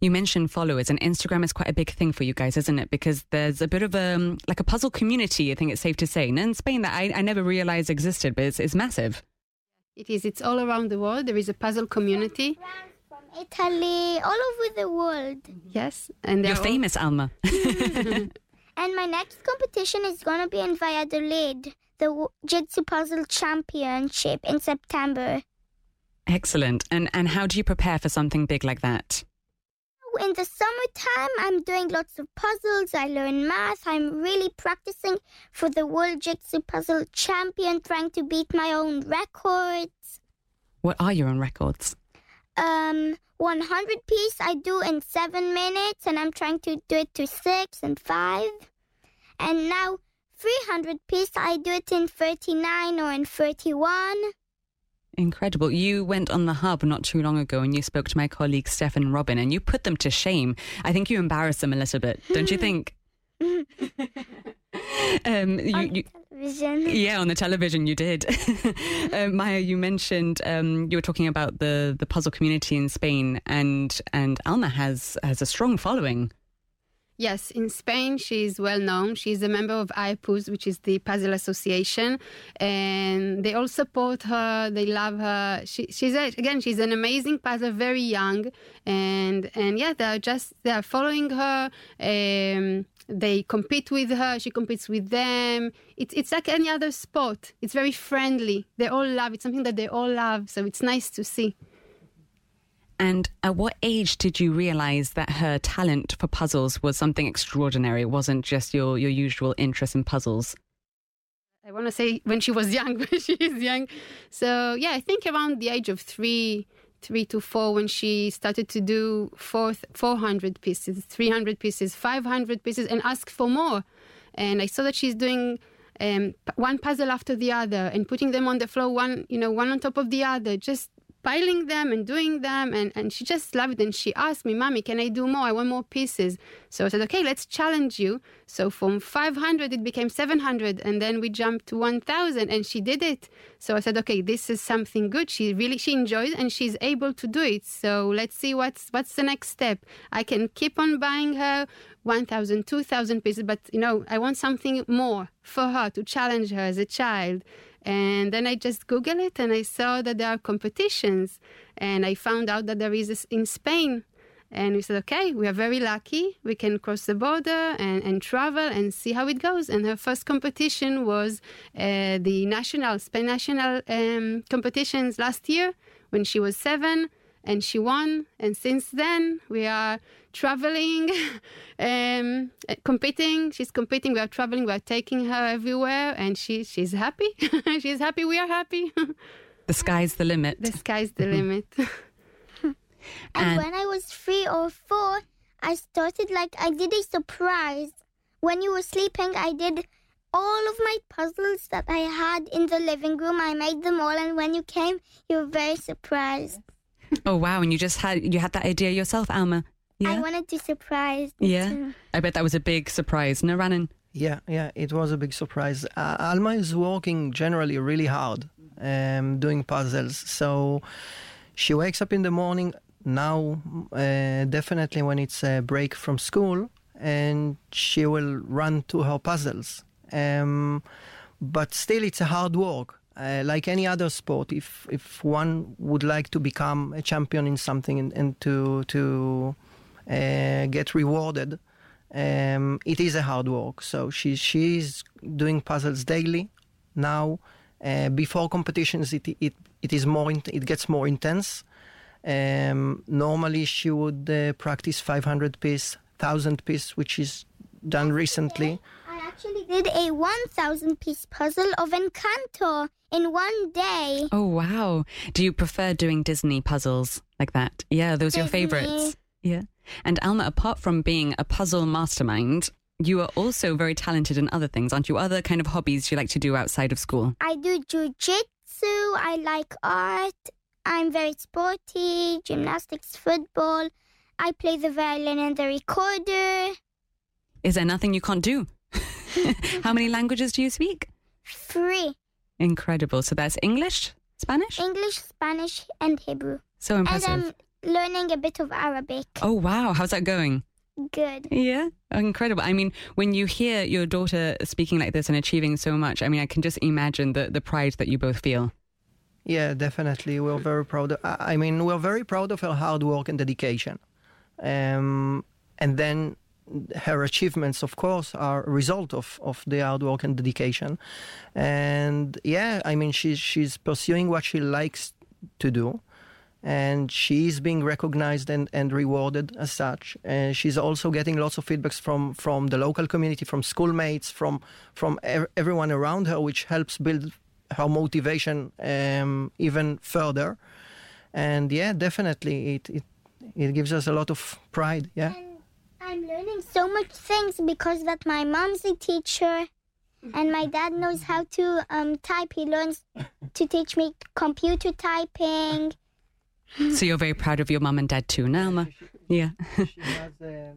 You 0.00 0.10
mentioned 0.10 0.50
followers, 0.50 0.88
and 0.88 0.98
Instagram 1.00 1.44
is 1.44 1.52
quite 1.52 1.68
a 1.68 1.74
big 1.74 1.90
thing 1.90 2.12
for 2.12 2.24
you 2.24 2.32
guys, 2.32 2.56
isn't 2.56 2.78
it? 2.78 2.88
Because 2.90 3.24
there's 3.30 3.60
a 3.60 3.68
bit 3.68 3.82
of 3.82 3.94
a 3.94 4.14
um, 4.14 4.38
like 4.48 4.58
a 4.60 4.64
puzzle 4.64 4.90
community. 4.90 5.52
I 5.52 5.54
think 5.54 5.72
it's 5.72 5.80
safe 5.82 5.96
to 5.98 6.06
say, 6.06 6.28
and 6.28 6.38
in 6.38 6.54
Spain 6.54 6.82
that 6.82 6.94
I, 6.94 7.12
I 7.14 7.20
never 7.22 7.42
realized 7.42 7.90
existed, 7.90 8.34
but 8.34 8.44
it's, 8.44 8.58
it's 8.60 8.74
massive. 8.74 9.22
It 9.96 10.08
is. 10.08 10.24
It's 10.24 10.40
all 10.40 10.58
around 10.58 10.88
the 10.90 10.98
world. 10.98 11.26
There 11.26 11.36
is 11.36 11.50
a 11.50 11.54
puzzle 11.54 11.86
community. 11.86 12.58
From 13.08 13.18
Italy, 13.38 14.20
all 14.22 14.32
over 14.48 14.74
the 14.74 14.88
world. 14.90 15.38
Yes, 15.66 16.10
and 16.24 16.38
You're 16.44 16.54
they're 16.54 16.62
all- 16.62 16.70
famous, 16.70 16.96
Alma. 16.96 17.30
And 18.76 18.96
my 18.96 19.04
next 19.04 19.42
competition 19.44 20.00
is 20.06 20.22
going 20.22 20.40
to 20.40 20.48
be 20.48 20.58
in 20.58 20.74
Valladolid, 20.74 21.64
the 21.98 22.06
W- 22.06 22.28
Jigsaw 22.46 22.82
Puzzle 22.82 23.26
Championship 23.26 24.40
in 24.44 24.58
September. 24.60 25.42
Excellent. 26.26 26.84
And 26.90 27.10
and 27.12 27.28
how 27.28 27.46
do 27.46 27.58
you 27.58 27.64
prepare 27.64 27.98
for 27.98 28.08
something 28.08 28.46
big 28.46 28.64
like 28.64 28.80
that? 28.80 29.24
In 30.18 30.32
the 30.34 30.44
summertime, 30.44 31.30
I'm 31.38 31.62
doing 31.62 31.88
lots 31.88 32.18
of 32.18 32.26
puzzles. 32.34 32.94
I 32.94 33.06
learn 33.06 33.46
math. 33.46 33.86
I'm 33.86 34.20
really 34.20 34.50
practicing 34.56 35.18
for 35.52 35.70
the 35.70 35.86
World 35.86 36.20
Jigsaw 36.20 36.60
Puzzle 36.66 37.04
Champion, 37.12 37.80
trying 37.80 38.10
to 38.10 38.24
beat 38.24 38.52
my 38.52 38.72
own 38.72 39.00
records. 39.00 40.20
What 40.80 40.96
are 40.98 41.12
your 41.12 41.28
own 41.28 41.38
records? 41.38 41.94
Um, 42.56 43.16
100 43.38 44.06
piece 44.06 44.36
I 44.40 44.54
do 44.54 44.80
in 44.80 45.00
seven 45.00 45.54
minutes, 45.54 46.06
and 46.06 46.18
I'm 46.18 46.32
trying 46.32 46.58
to 46.60 46.82
do 46.88 46.96
it 46.96 47.14
to 47.14 47.26
six 47.26 47.82
and 47.82 47.98
five. 47.98 48.50
And 49.38 49.68
now 49.68 49.98
300 50.36 50.98
piece 51.06 51.30
I 51.36 51.56
do 51.56 51.70
it 51.72 51.92
in 51.92 52.08
39 52.08 53.00
or 53.00 53.12
in 53.12 53.24
31. 53.24 54.16
Incredible. 55.20 55.70
You 55.70 56.04
went 56.04 56.30
on 56.30 56.46
the 56.46 56.54
hub 56.54 56.82
not 56.82 57.02
too 57.02 57.22
long 57.22 57.38
ago 57.38 57.60
and 57.60 57.74
you 57.74 57.82
spoke 57.82 58.08
to 58.08 58.16
my 58.16 58.26
colleague 58.26 58.68
Stefan 58.68 59.02
and 59.04 59.12
Robin 59.12 59.36
and 59.38 59.52
you 59.52 59.60
put 59.60 59.84
them 59.84 59.96
to 59.98 60.10
shame. 60.10 60.56
I 60.82 60.92
think 60.92 61.10
you 61.10 61.18
embarrassed 61.18 61.60
them 61.60 61.72
a 61.72 61.76
little 61.76 62.00
bit, 62.00 62.22
don't 62.32 62.50
you 62.50 62.56
think? 62.56 62.94
um, 65.24 65.58
you, 65.58 65.90
you, 65.92 66.04
yeah, 66.40 67.20
on 67.20 67.28
the 67.28 67.34
television 67.34 67.86
you 67.86 67.94
did. 67.94 68.24
um, 69.12 69.36
Maya, 69.36 69.58
you 69.58 69.76
mentioned 69.76 70.40
um, 70.46 70.88
you 70.90 70.96
were 70.96 71.02
talking 71.02 71.26
about 71.26 71.58
the, 71.58 71.94
the 71.98 72.06
puzzle 72.06 72.32
community 72.32 72.76
in 72.76 72.88
Spain, 72.88 73.40
and 73.46 74.00
and 74.12 74.40
Alma 74.46 74.68
has 74.68 75.18
has 75.22 75.42
a 75.42 75.46
strong 75.46 75.76
following. 75.76 76.32
Yes, 77.20 77.50
in 77.50 77.68
Spain, 77.68 78.16
she's 78.16 78.58
well 78.58 78.80
known. 78.80 79.14
She's 79.14 79.42
a 79.42 79.48
member 79.48 79.74
of 79.74 79.88
IPUS, 79.88 80.48
which 80.48 80.66
is 80.66 80.78
the 80.78 81.00
Puzzle 81.00 81.34
Association, 81.34 82.18
and 82.56 83.44
they 83.44 83.52
all 83.52 83.68
support 83.68 84.22
her. 84.22 84.70
They 84.70 84.86
love 84.86 85.18
her. 85.18 85.60
She, 85.66 85.84
she's 85.90 86.14
a, 86.14 86.28
again, 86.28 86.62
she's 86.62 86.78
an 86.78 86.92
amazing 86.92 87.40
puzzler, 87.40 87.72
very 87.72 88.00
young, 88.00 88.46
and 88.86 89.50
and 89.54 89.78
yeah, 89.78 89.92
they're 89.92 90.18
just 90.18 90.54
they 90.62 90.70
are 90.70 90.80
following 90.80 91.28
her. 91.28 91.70
Um, 92.00 92.86
they 93.06 93.42
compete 93.42 93.90
with 93.90 94.08
her. 94.08 94.38
She 94.38 94.50
competes 94.50 94.88
with 94.88 95.10
them. 95.10 95.72
It's 95.98 96.14
it's 96.14 96.32
like 96.32 96.48
any 96.48 96.70
other 96.70 96.90
sport. 96.90 97.52
It's 97.60 97.74
very 97.74 97.92
friendly. 97.92 98.64
They 98.78 98.88
all 98.88 99.06
love. 99.06 99.34
It's 99.34 99.42
something 99.42 99.64
that 99.64 99.76
they 99.76 99.88
all 99.88 100.10
love. 100.10 100.48
So 100.48 100.64
it's 100.64 100.80
nice 100.80 101.10
to 101.10 101.22
see. 101.24 101.54
And 103.00 103.30
at 103.42 103.56
what 103.56 103.76
age 103.82 104.18
did 104.18 104.38
you 104.38 104.52
realize 104.52 105.14
that 105.14 105.30
her 105.30 105.58
talent 105.58 106.16
for 106.18 106.26
puzzles 106.26 106.82
was 106.82 106.98
something 106.98 107.26
extraordinary? 107.26 108.02
It 108.02 108.10
wasn't 108.10 108.44
just 108.44 108.74
your, 108.74 108.98
your 108.98 109.08
usual 109.08 109.54
interest 109.56 109.94
in 109.94 110.04
puzzles. 110.04 110.54
I 111.66 111.72
want 111.72 111.86
to 111.86 111.92
say 111.92 112.20
when 112.24 112.40
she 112.40 112.50
was 112.50 112.74
young, 112.78 112.98
when 112.98 113.18
she 113.18 113.32
is 113.40 113.62
young. 113.62 113.88
So 114.28 114.74
yeah, 114.74 114.90
I 114.90 115.00
think 115.00 115.24
around 115.24 115.60
the 115.60 115.70
age 115.70 115.88
of 115.88 115.98
three, 115.98 116.66
three 117.00 117.24
to 117.24 117.40
four, 117.40 117.72
when 117.72 117.88
she 117.88 118.28
started 118.28 118.68
to 118.68 118.82
do 118.82 119.30
four, 119.34 119.72
400 119.94 120.60
pieces, 120.60 121.02
300 121.06 121.58
pieces, 121.58 121.94
500 121.94 122.62
pieces, 122.62 122.86
and 122.86 123.00
ask 123.02 123.30
for 123.30 123.48
more. 123.48 123.82
And 124.34 124.60
I 124.60 124.66
saw 124.66 124.82
that 124.82 124.94
she's 124.94 125.14
doing 125.14 125.58
um, 126.00 126.34
one 126.56 126.76
puzzle 126.76 127.10
after 127.10 127.34
the 127.34 127.50
other 127.50 127.90
and 127.94 128.06
putting 128.06 128.32
them 128.32 128.46
on 128.46 128.58
the 128.58 128.68
floor, 128.68 128.90
one, 128.90 129.24
you 129.30 129.38
know, 129.38 129.50
one 129.50 129.70
on 129.70 129.80
top 129.80 129.96
of 129.96 130.10
the 130.10 130.22
other, 130.22 130.58
just 130.58 130.90
piling 131.22 131.66
them 131.66 131.92
and 131.92 132.06
doing 132.06 132.40
them 132.40 132.72
and, 132.72 132.92
and 132.94 133.12
she 133.12 133.24
just 133.24 133.54
loved 133.54 133.74
it. 133.74 133.80
And 133.80 133.94
she 133.94 134.14
asked 134.14 134.44
me 134.44 134.54
mommy 134.54 134.82
can 134.82 135.00
i 135.00 135.08
do 135.08 135.26
more? 135.26 135.42
I 135.42 135.52
want 135.52 135.68
more 135.68 135.82
pieces. 135.82 136.38
So 136.68 136.84
i 136.84 136.88
said 136.88 137.00
okay 137.02 137.22
let's 137.22 137.46
challenge 137.46 137.98
you. 137.98 138.20
So 138.46 138.70
from 138.70 139.00
500 139.00 139.72
it 139.72 139.84
became 139.84 140.08
700 140.08 140.80
and 140.80 141.00
then 141.00 141.20
we 141.20 141.28
jumped 141.28 141.66
to 141.68 141.76
1000 141.76 142.50
and 142.50 142.64
she 142.64 142.80
did 142.80 143.02
it. 143.02 143.28
So 143.58 143.76
i 143.76 143.80
said 143.80 143.96
okay 143.98 144.20
this 144.20 144.50
is 144.50 144.60
something 144.60 145.10
good. 145.10 145.30
She 145.30 145.54
really 145.54 145.78
she 145.78 145.92
enjoys 145.92 146.32
and 146.34 146.52
she's 146.52 146.76
able 146.80 147.12
to 147.14 147.26
do 147.26 147.40
it. 147.42 147.64
So 147.66 148.08
let's 148.08 148.36
see 148.36 148.54
what's 148.54 148.88
what's 148.90 149.14
the 149.14 149.22
next 149.22 149.48
step. 149.48 149.84
I 150.12 150.22
can 150.22 150.48
keep 150.48 150.78
on 150.78 150.98
buying 150.98 151.34
her 151.34 151.66
1000 152.02 152.66
2000 152.66 153.20
pieces 153.22 153.42
but 153.42 153.58
you 153.72 153.78
know 153.78 154.04
i 154.08 154.16
want 154.16 154.36
something 154.36 154.82
more 154.88 155.28
for 155.42 155.68
her 155.68 155.90
to 155.90 156.02
challenge 156.02 156.50
her 156.50 156.60
as 156.60 156.78
a 156.78 156.86
child 156.86 157.44
and 157.82 158.32
then 158.32 158.46
I 158.46 158.56
just 158.56 158.86
Googled 158.86 159.20
it 159.20 159.38
and 159.38 159.52
I 159.52 159.62
saw 159.62 160.02
that 160.02 160.18
there 160.18 160.28
are 160.28 160.38
competitions. 160.38 161.40
And 161.78 162.04
I 162.04 162.14
found 162.14 162.50
out 162.50 162.66
that 162.66 162.78
there 162.78 162.92
is 162.92 163.26
in 163.30 163.46
Spain. 163.46 164.04
And 164.52 164.74
we 164.74 164.82
said, 164.82 164.96
okay, 164.98 165.32
we 165.32 165.46
are 165.46 165.52
very 165.52 165.78
lucky. 165.78 166.38
We 166.42 166.56
can 166.56 166.80
cross 166.80 167.06
the 167.06 167.14
border 167.14 167.76
and, 167.78 168.02
and 168.02 168.20
travel 168.20 168.66
and 168.66 168.92
see 168.92 169.12
how 169.12 169.28
it 169.28 169.40
goes. 169.40 169.68
And 169.68 169.86
her 169.86 169.96
first 169.96 170.26
competition 170.26 171.06
was 171.06 171.40
uh, 171.76 172.18
the 172.20 172.46
national, 172.46 172.98
Spain 172.98 173.26
national 173.26 173.82
um, 173.88 174.42
competitions 174.50 175.18
last 175.18 175.48
year 175.48 175.74
when 176.10 176.24
she 176.24 176.40
was 176.40 176.56
seven 176.56 177.08
and 177.44 177.62
she 177.64 177.78
won. 177.78 178.26
And 178.38 178.56
since 178.56 178.90
then, 178.90 179.40
we 179.48 179.66
are 179.66 179.98
traveling, 180.32 181.10
um, 181.78 182.50
competing. 182.84 183.50
She's 183.50 183.70
competing. 183.70 184.12
We 184.12 184.20
are 184.20 184.28
traveling. 184.28 184.64
We 184.66 184.72
are 184.72 184.78
taking 184.96 185.26
her 185.26 185.46
everywhere, 185.46 186.14
and 186.16 186.36
she 186.38 186.64
she's 186.64 186.92
happy. 186.92 187.30
she's 187.80 187.98
happy. 187.98 188.24
We 188.24 188.38
are 188.38 188.48
happy. 188.48 188.92
The 189.66 189.74
sky's 189.74 190.14
the 190.16 190.24
limit. 190.24 190.60
the 190.60 190.72
sky's 190.72 191.12
the 191.12 191.26
limit. 191.26 191.66
And, 192.62 192.74
And- 193.34 193.56
when 193.56 193.72
I 193.74 193.86
was 193.86 194.04
three 194.04 194.46
or 194.46 194.68
four, 194.68 195.20
I 195.62 195.74
started 195.76 196.30
like 196.30 196.54
I 196.58 196.70
did 196.70 196.92
a 196.92 197.02
surprise. 197.04 197.92
When 198.40 198.62
you 198.62 198.72
were 198.72 198.82
sleeping, 198.82 199.32
I 199.36 199.52
did 199.52 199.86
all 200.32 200.68
of 200.68 200.76
my 200.80 200.96
puzzles 201.08 201.68
that 201.70 201.84
I 201.88 201.98
had 201.98 202.48
in 202.48 202.66
the 202.66 202.80
living 202.80 203.16
room. 203.16 203.40
I 203.40 203.54
made 203.54 203.82
them 203.82 204.00
all, 204.00 204.16
and 204.24 204.36
when 204.36 204.54
you 204.54 204.62
came, 204.62 204.98
you 205.28 205.36
were 205.38 205.46
very 205.46 205.76
surprised. 205.76 206.60
Oh 207.26 207.36
wow! 207.36 207.60
And 207.62 207.72
you 207.72 207.78
just 207.78 207.98
had 207.98 208.32
you 208.34 208.40
had 208.40 208.52
that 208.52 208.64
idea 208.64 208.90
yourself, 208.90 209.30
Alma. 209.30 209.64
Yeah? 209.98 210.12
I 210.12 210.18
wanted 210.20 210.48
to 210.48 210.58
surprise. 210.58 211.32
them 211.38 211.48
Yeah. 211.50 211.68
too. 211.68 211.94
I 212.14 212.20
bet 212.20 212.34
that 212.34 212.42
was 212.42 212.54
a 212.54 212.60
big 212.60 212.88
surprise. 212.88 213.42
No, 213.42 213.56
Raanan. 213.56 213.88
Yeah, 214.12 214.40
yeah, 214.48 214.70
it 214.74 214.92
was 214.92 215.12
a 215.12 215.16
big 215.16 215.32
surprise. 215.32 215.84
Uh, 215.96 216.16
Alma 216.18 216.50
is 216.54 216.74
working 216.74 217.32
generally 217.32 217.78
really 217.78 218.06
hard, 218.06 218.48
um, 218.80 219.38
doing 219.38 219.62
puzzles. 219.64 220.16
So 220.16 220.80
she 221.54 221.74
wakes 221.74 222.00
up 222.02 222.12
in 222.12 222.22
the 222.22 222.30
morning 222.30 222.74
now, 223.04 223.60
uh, 223.92 224.44
definitely 224.46 225.02
when 225.02 225.18
it's 225.18 225.42
a 225.44 225.60
break 225.60 225.94
from 225.94 226.18
school, 226.18 226.70
and 226.98 227.56
she 227.72 228.06
will 228.06 228.36
run 228.36 228.82
to 228.88 229.02
her 229.02 229.18
puzzles. 229.18 229.84
Um, 230.12 230.82
but 231.40 231.72
still, 231.74 232.02
it's 232.02 232.20
a 232.20 232.26
hard 232.26 232.56
work. 232.56 232.99
Uh, 233.16 233.42
like 233.44 233.68
any 233.68 233.86
other 233.86 234.08
sport, 234.08 234.52
if 234.52 234.86
if 234.90 235.24
one 235.24 235.74
would 235.78 236.02
like 236.02 236.28
to 236.30 236.40
become 236.40 236.92
a 236.92 237.02
champion 237.02 237.46
in 237.46 237.56
something 237.56 237.98
and, 237.98 238.12
and 238.12 238.40
to 238.40 238.84
to 238.84 239.54
uh, 240.08 240.66
get 240.66 240.94
rewarded, 240.94 241.58
um, 242.14 242.78
it 242.86 243.00
is 243.00 243.14
a 243.14 243.22
hard 243.22 243.48
work. 243.48 243.82
So 243.82 244.10
she 244.10 244.36
she's 244.36 245.04
doing 245.36 245.60
puzzles 245.60 246.04
daily 246.04 246.50
now. 246.94 247.40
Uh, 247.84 248.10
before 248.10 248.48
competitions, 248.48 249.12
it 249.12 249.26
it 249.40 249.54
it 249.82 249.92
is 249.92 250.06
more 250.06 250.30
it 250.30 250.64
gets 250.64 250.88
more 250.88 251.08
intense. 251.08 251.64
Um, 252.24 253.02
normally, 253.06 253.64
she 253.64 253.90
would 253.90 254.28
uh, 254.30 254.52
practice 254.52 255.00
500 255.00 255.58
piece, 255.60 255.96
1000 256.18 256.64
piece, 256.64 256.96
which 256.96 257.18
is 257.18 257.44
done 257.88 258.12
recently. 258.12 258.78
Actually 259.42 259.64
did 259.64 259.86
a 259.86 260.10
1,000 260.10 261.00
piece 261.00 261.24
puzzle 261.24 261.72
of 261.78 261.92
Encanto 261.92 262.90
in 263.10 263.32
one 263.32 263.72
day. 263.72 264.28
Oh 264.32 264.44
wow! 264.44 265.06
Do 265.32 265.42
you 265.42 265.50
prefer 265.50 265.94
doing 265.94 266.22
Disney 266.22 266.60
puzzles 266.60 267.22
like 267.38 267.52
that? 267.52 267.82
Yeah, 267.88 268.16
those 268.16 268.36
are 268.36 268.40
your 268.40 268.48
Disney. 268.48 268.66
favorites. 268.66 269.16
Yeah. 269.42 269.62
And 270.04 270.18
Alma, 270.20 270.44
apart 270.44 270.78
from 270.78 271.00
being 271.00 271.34
a 271.38 271.44
puzzle 271.44 271.86
mastermind, 271.86 272.68
you 272.98 273.22
are 273.22 273.30
also 273.34 273.76
very 273.76 273.94
talented 273.94 274.36
in 274.36 274.50
other 274.52 274.68
things, 274.68 274.92
aren't 274.92 275.08
you? 275.08 275.16
Other 275.16 275.40
kind 275.40 275.58
of 275.62 275.68
hobbies 275.68 276.10
you 276.10 276.18
like 276.18 276.28
to 276.30 276.38
do 276.38 276.54
outside 276.54 276.92
of 276.92 276.98
school. 276.98 277.34
I 277.40 277.56
do 277.56 277.80
jujitsu. 277.84 278.44
I 279.16 279.38
like 279.42 279.74
art. 279.82 280.50
I'm 280.84 281.10
very 281.10 281.32
sporty. 281.38 282.40
Gymnastics, 282.44 283.16
football. 283.16 283.88
I 284.38 284.52
play 284.52 284.76
the 284.76 284.90
violin 284.90 285.38
and 285.38 285.56
the 285.56 285.64
recorder. 285.64 286.74
Is 287.62 287.76
there 287.76 287.86
nothing 287.86 288.12
you 288.12 288.20
can't 288.20 288.44
do? 288.44 288.66
How 289.82 289.92
many 289.92 290.08
languages 290.08 290.52
do 290.52 290.62
you 290.62 290.70
speak? 290.70 291.08
Three 291.44 292.14
Incredible. 292.58 293.22
So 293.22 293.34
that's 293.34 293.56
English, 293.62 294.12
Spanish? 294.36 294.78
English, 294.78 295.16
Spanish, 295.16 295.86
and 296.00 296.20
Hebrew. 296.20 296.58
So 296.78 296.96
impressive. 296.96 297.28
And. 297.28 297.54
I'm 297.82 297.92
learning 297.92 298.32
a 298.32 298.36
bit 298.36 298.60
of 298.60 298.70
Arabic. 298.70 299.26
Oh 299.40 299.52
wow, 299.52 299.94
how's 299.94 300.10
that 300.10 300.24
going? 300.24 300.62
Good. 301.12 301.48
Yeah, 301.50 301.88
incredible. 302.10 302.62
I 302.62 302.74
mean, 302.74 302.92
when 303.14 303.32
you 303.32 303.46
hear 303.46 303.84
your 303.84 304.04
daughter 304.04 304.56
speaking 304.62 304.98
like 304.98 305.14
this 305.14 305.28
and 305.30 305.38
achieving 305.38 305.78
so 305.78 305.96
much, 305.96 306.22
I 306.22 306.28
mean, 306.28 306.40
I 306.40 306.46
can 306.46 306.60
just 306.60 306.78
imagine 306.82 307.32
the, 307.32 307.48
the 307.50 307.62
pride 307.62 307.94
that 307.94 308.08
you 308.08 308.18
both 308.18 308.40
feel. 308.40 308.72
Yeah, 309.44 309.72
definitely. 309.72 310.38
We're 310.40 310.58
very 310.58 310.84
proud. 310.84 311.12
Of, 311.12 311.18
I 311.24 311.54
I 311.54 311.56
mean, 311.56 311.82
we're 311.86 311.96
very 311.96 312.24
proud 312.24 312.52
of 312.52 312.60
her 312.60 312.74
hard 312.74 313.02
work 313.02 313.30
and 313.30 313.38
dedication. 313.38 313.98
Um, 314.62 315.44
and 315.78 315.96
then 315.96 316.36
her 316.96 317.24
achievements, 317.24 317.82
of 317.82 317.96
course, 317.96 318.34
are 318.34 318.64
a 318.64 318.70
result 318.70 319.14
of, 319.14 319.38
of 319.42 319.64
the 319.66 319.80
hard 319.80 320.02
work 320.02 320.24
and 320.24 320.36
dedication. 320.36 320.98
And 321.54 322.38
yeah, 322.44 322.80
I 322.84 322.94
mean, 322.94 323.12
she's 323.12 323.38
she's 323.38 323.76
pursuing 323.76 324.28
what 324.28 324.44
she 324.44 324.60
likes 324.60 325.12
to 325.58 325.70
do. 325.70 326.00
And 326.62 327.10
she's 327.10 327.58
being 327.58 327.82
recognized 327.82 328.50
and, 328.50 328.68
and 328.72 328.92
rewarded 328.92 329.56
as 329.56 329.72
such. 329.72 330.16
And 330.24 330.54
she's 330.54 330.76
also 330.76 331.10
getting 331.10 331.38
lots 331.38 331.56
of 331.56 331.64
feedbacks 331.64 331.98
from, 331.98 332.34
from 332.34 332.66
the 332.66 332.76
local 332.76 333.06
community, 333.06 333.46
from 333.46 333.62
schoolmates, 333.62 334.30
from 334.30 334.60
from 334.94 335.18
ev- 335.22 335.46
everyone 335.56 335.90
around 335.90 336.26
her, 336.26 336.38
which 336.38 336.64
helps 336.64 336.98
build 336.98 337.32
her 337.76 337.88
motivation 337.88 338.72
um, 338.78 339.50
even 339.58 339.98
further. 340.02 340.58
And 341.32 341.72
yeah, 341.72 341.94
definitely, 341.94 342.74
it, 342.74 342.90
it 342.90 343.04
it 343.56 343.72
gives 343.72 343.92
us 343.92 344.06
a 344.06 344.12
lot 344.12 344.30
of 344.30 344.58
pride. 344.70 345.08
Yeah. 345.14 345.32
And 347.00 347.12
I'm 347.12 347.22
learning 347.22 347.48
so 347.48 347.48
much 347.48 347.56
things 347.56 347.60
because 347.66 348.04
that 348.04 348.26
my 348.26 348.44
mom's 348.44 348.84
a 348.84 348.94
teacher 348.94 349.66
and 350.34 350.52
my 350.52 350.66
dad 350.66 350.92
knows 350.92 351.22
how 351.22 351.44
to 351.52 351.86
um, 351.90 352.16
type. 352.18 352.52
He 352.54 352.64
learns 352.64 353.04
to 353.54 353.66
teach 353.66 353.96
me 353.96 354.14
computer 354.34 354.92
typing. 354.92 355.92
So 356.94 357.06
you're 357.06 357.18
very 357.18 357.34
proud 357.34 357.60
of 357.60 357.70
your 357.70 357.80
mum 357.80 357.98
and 357.98 358.08
dad 358.08 358.28
too, 358.28 358.48
no, 358.48 358.66
Alma? 358.66 358.88
Yeah. 359.28 359.50
she 359.76 360.00
has 360.00 360.32
a, 360.40 360.72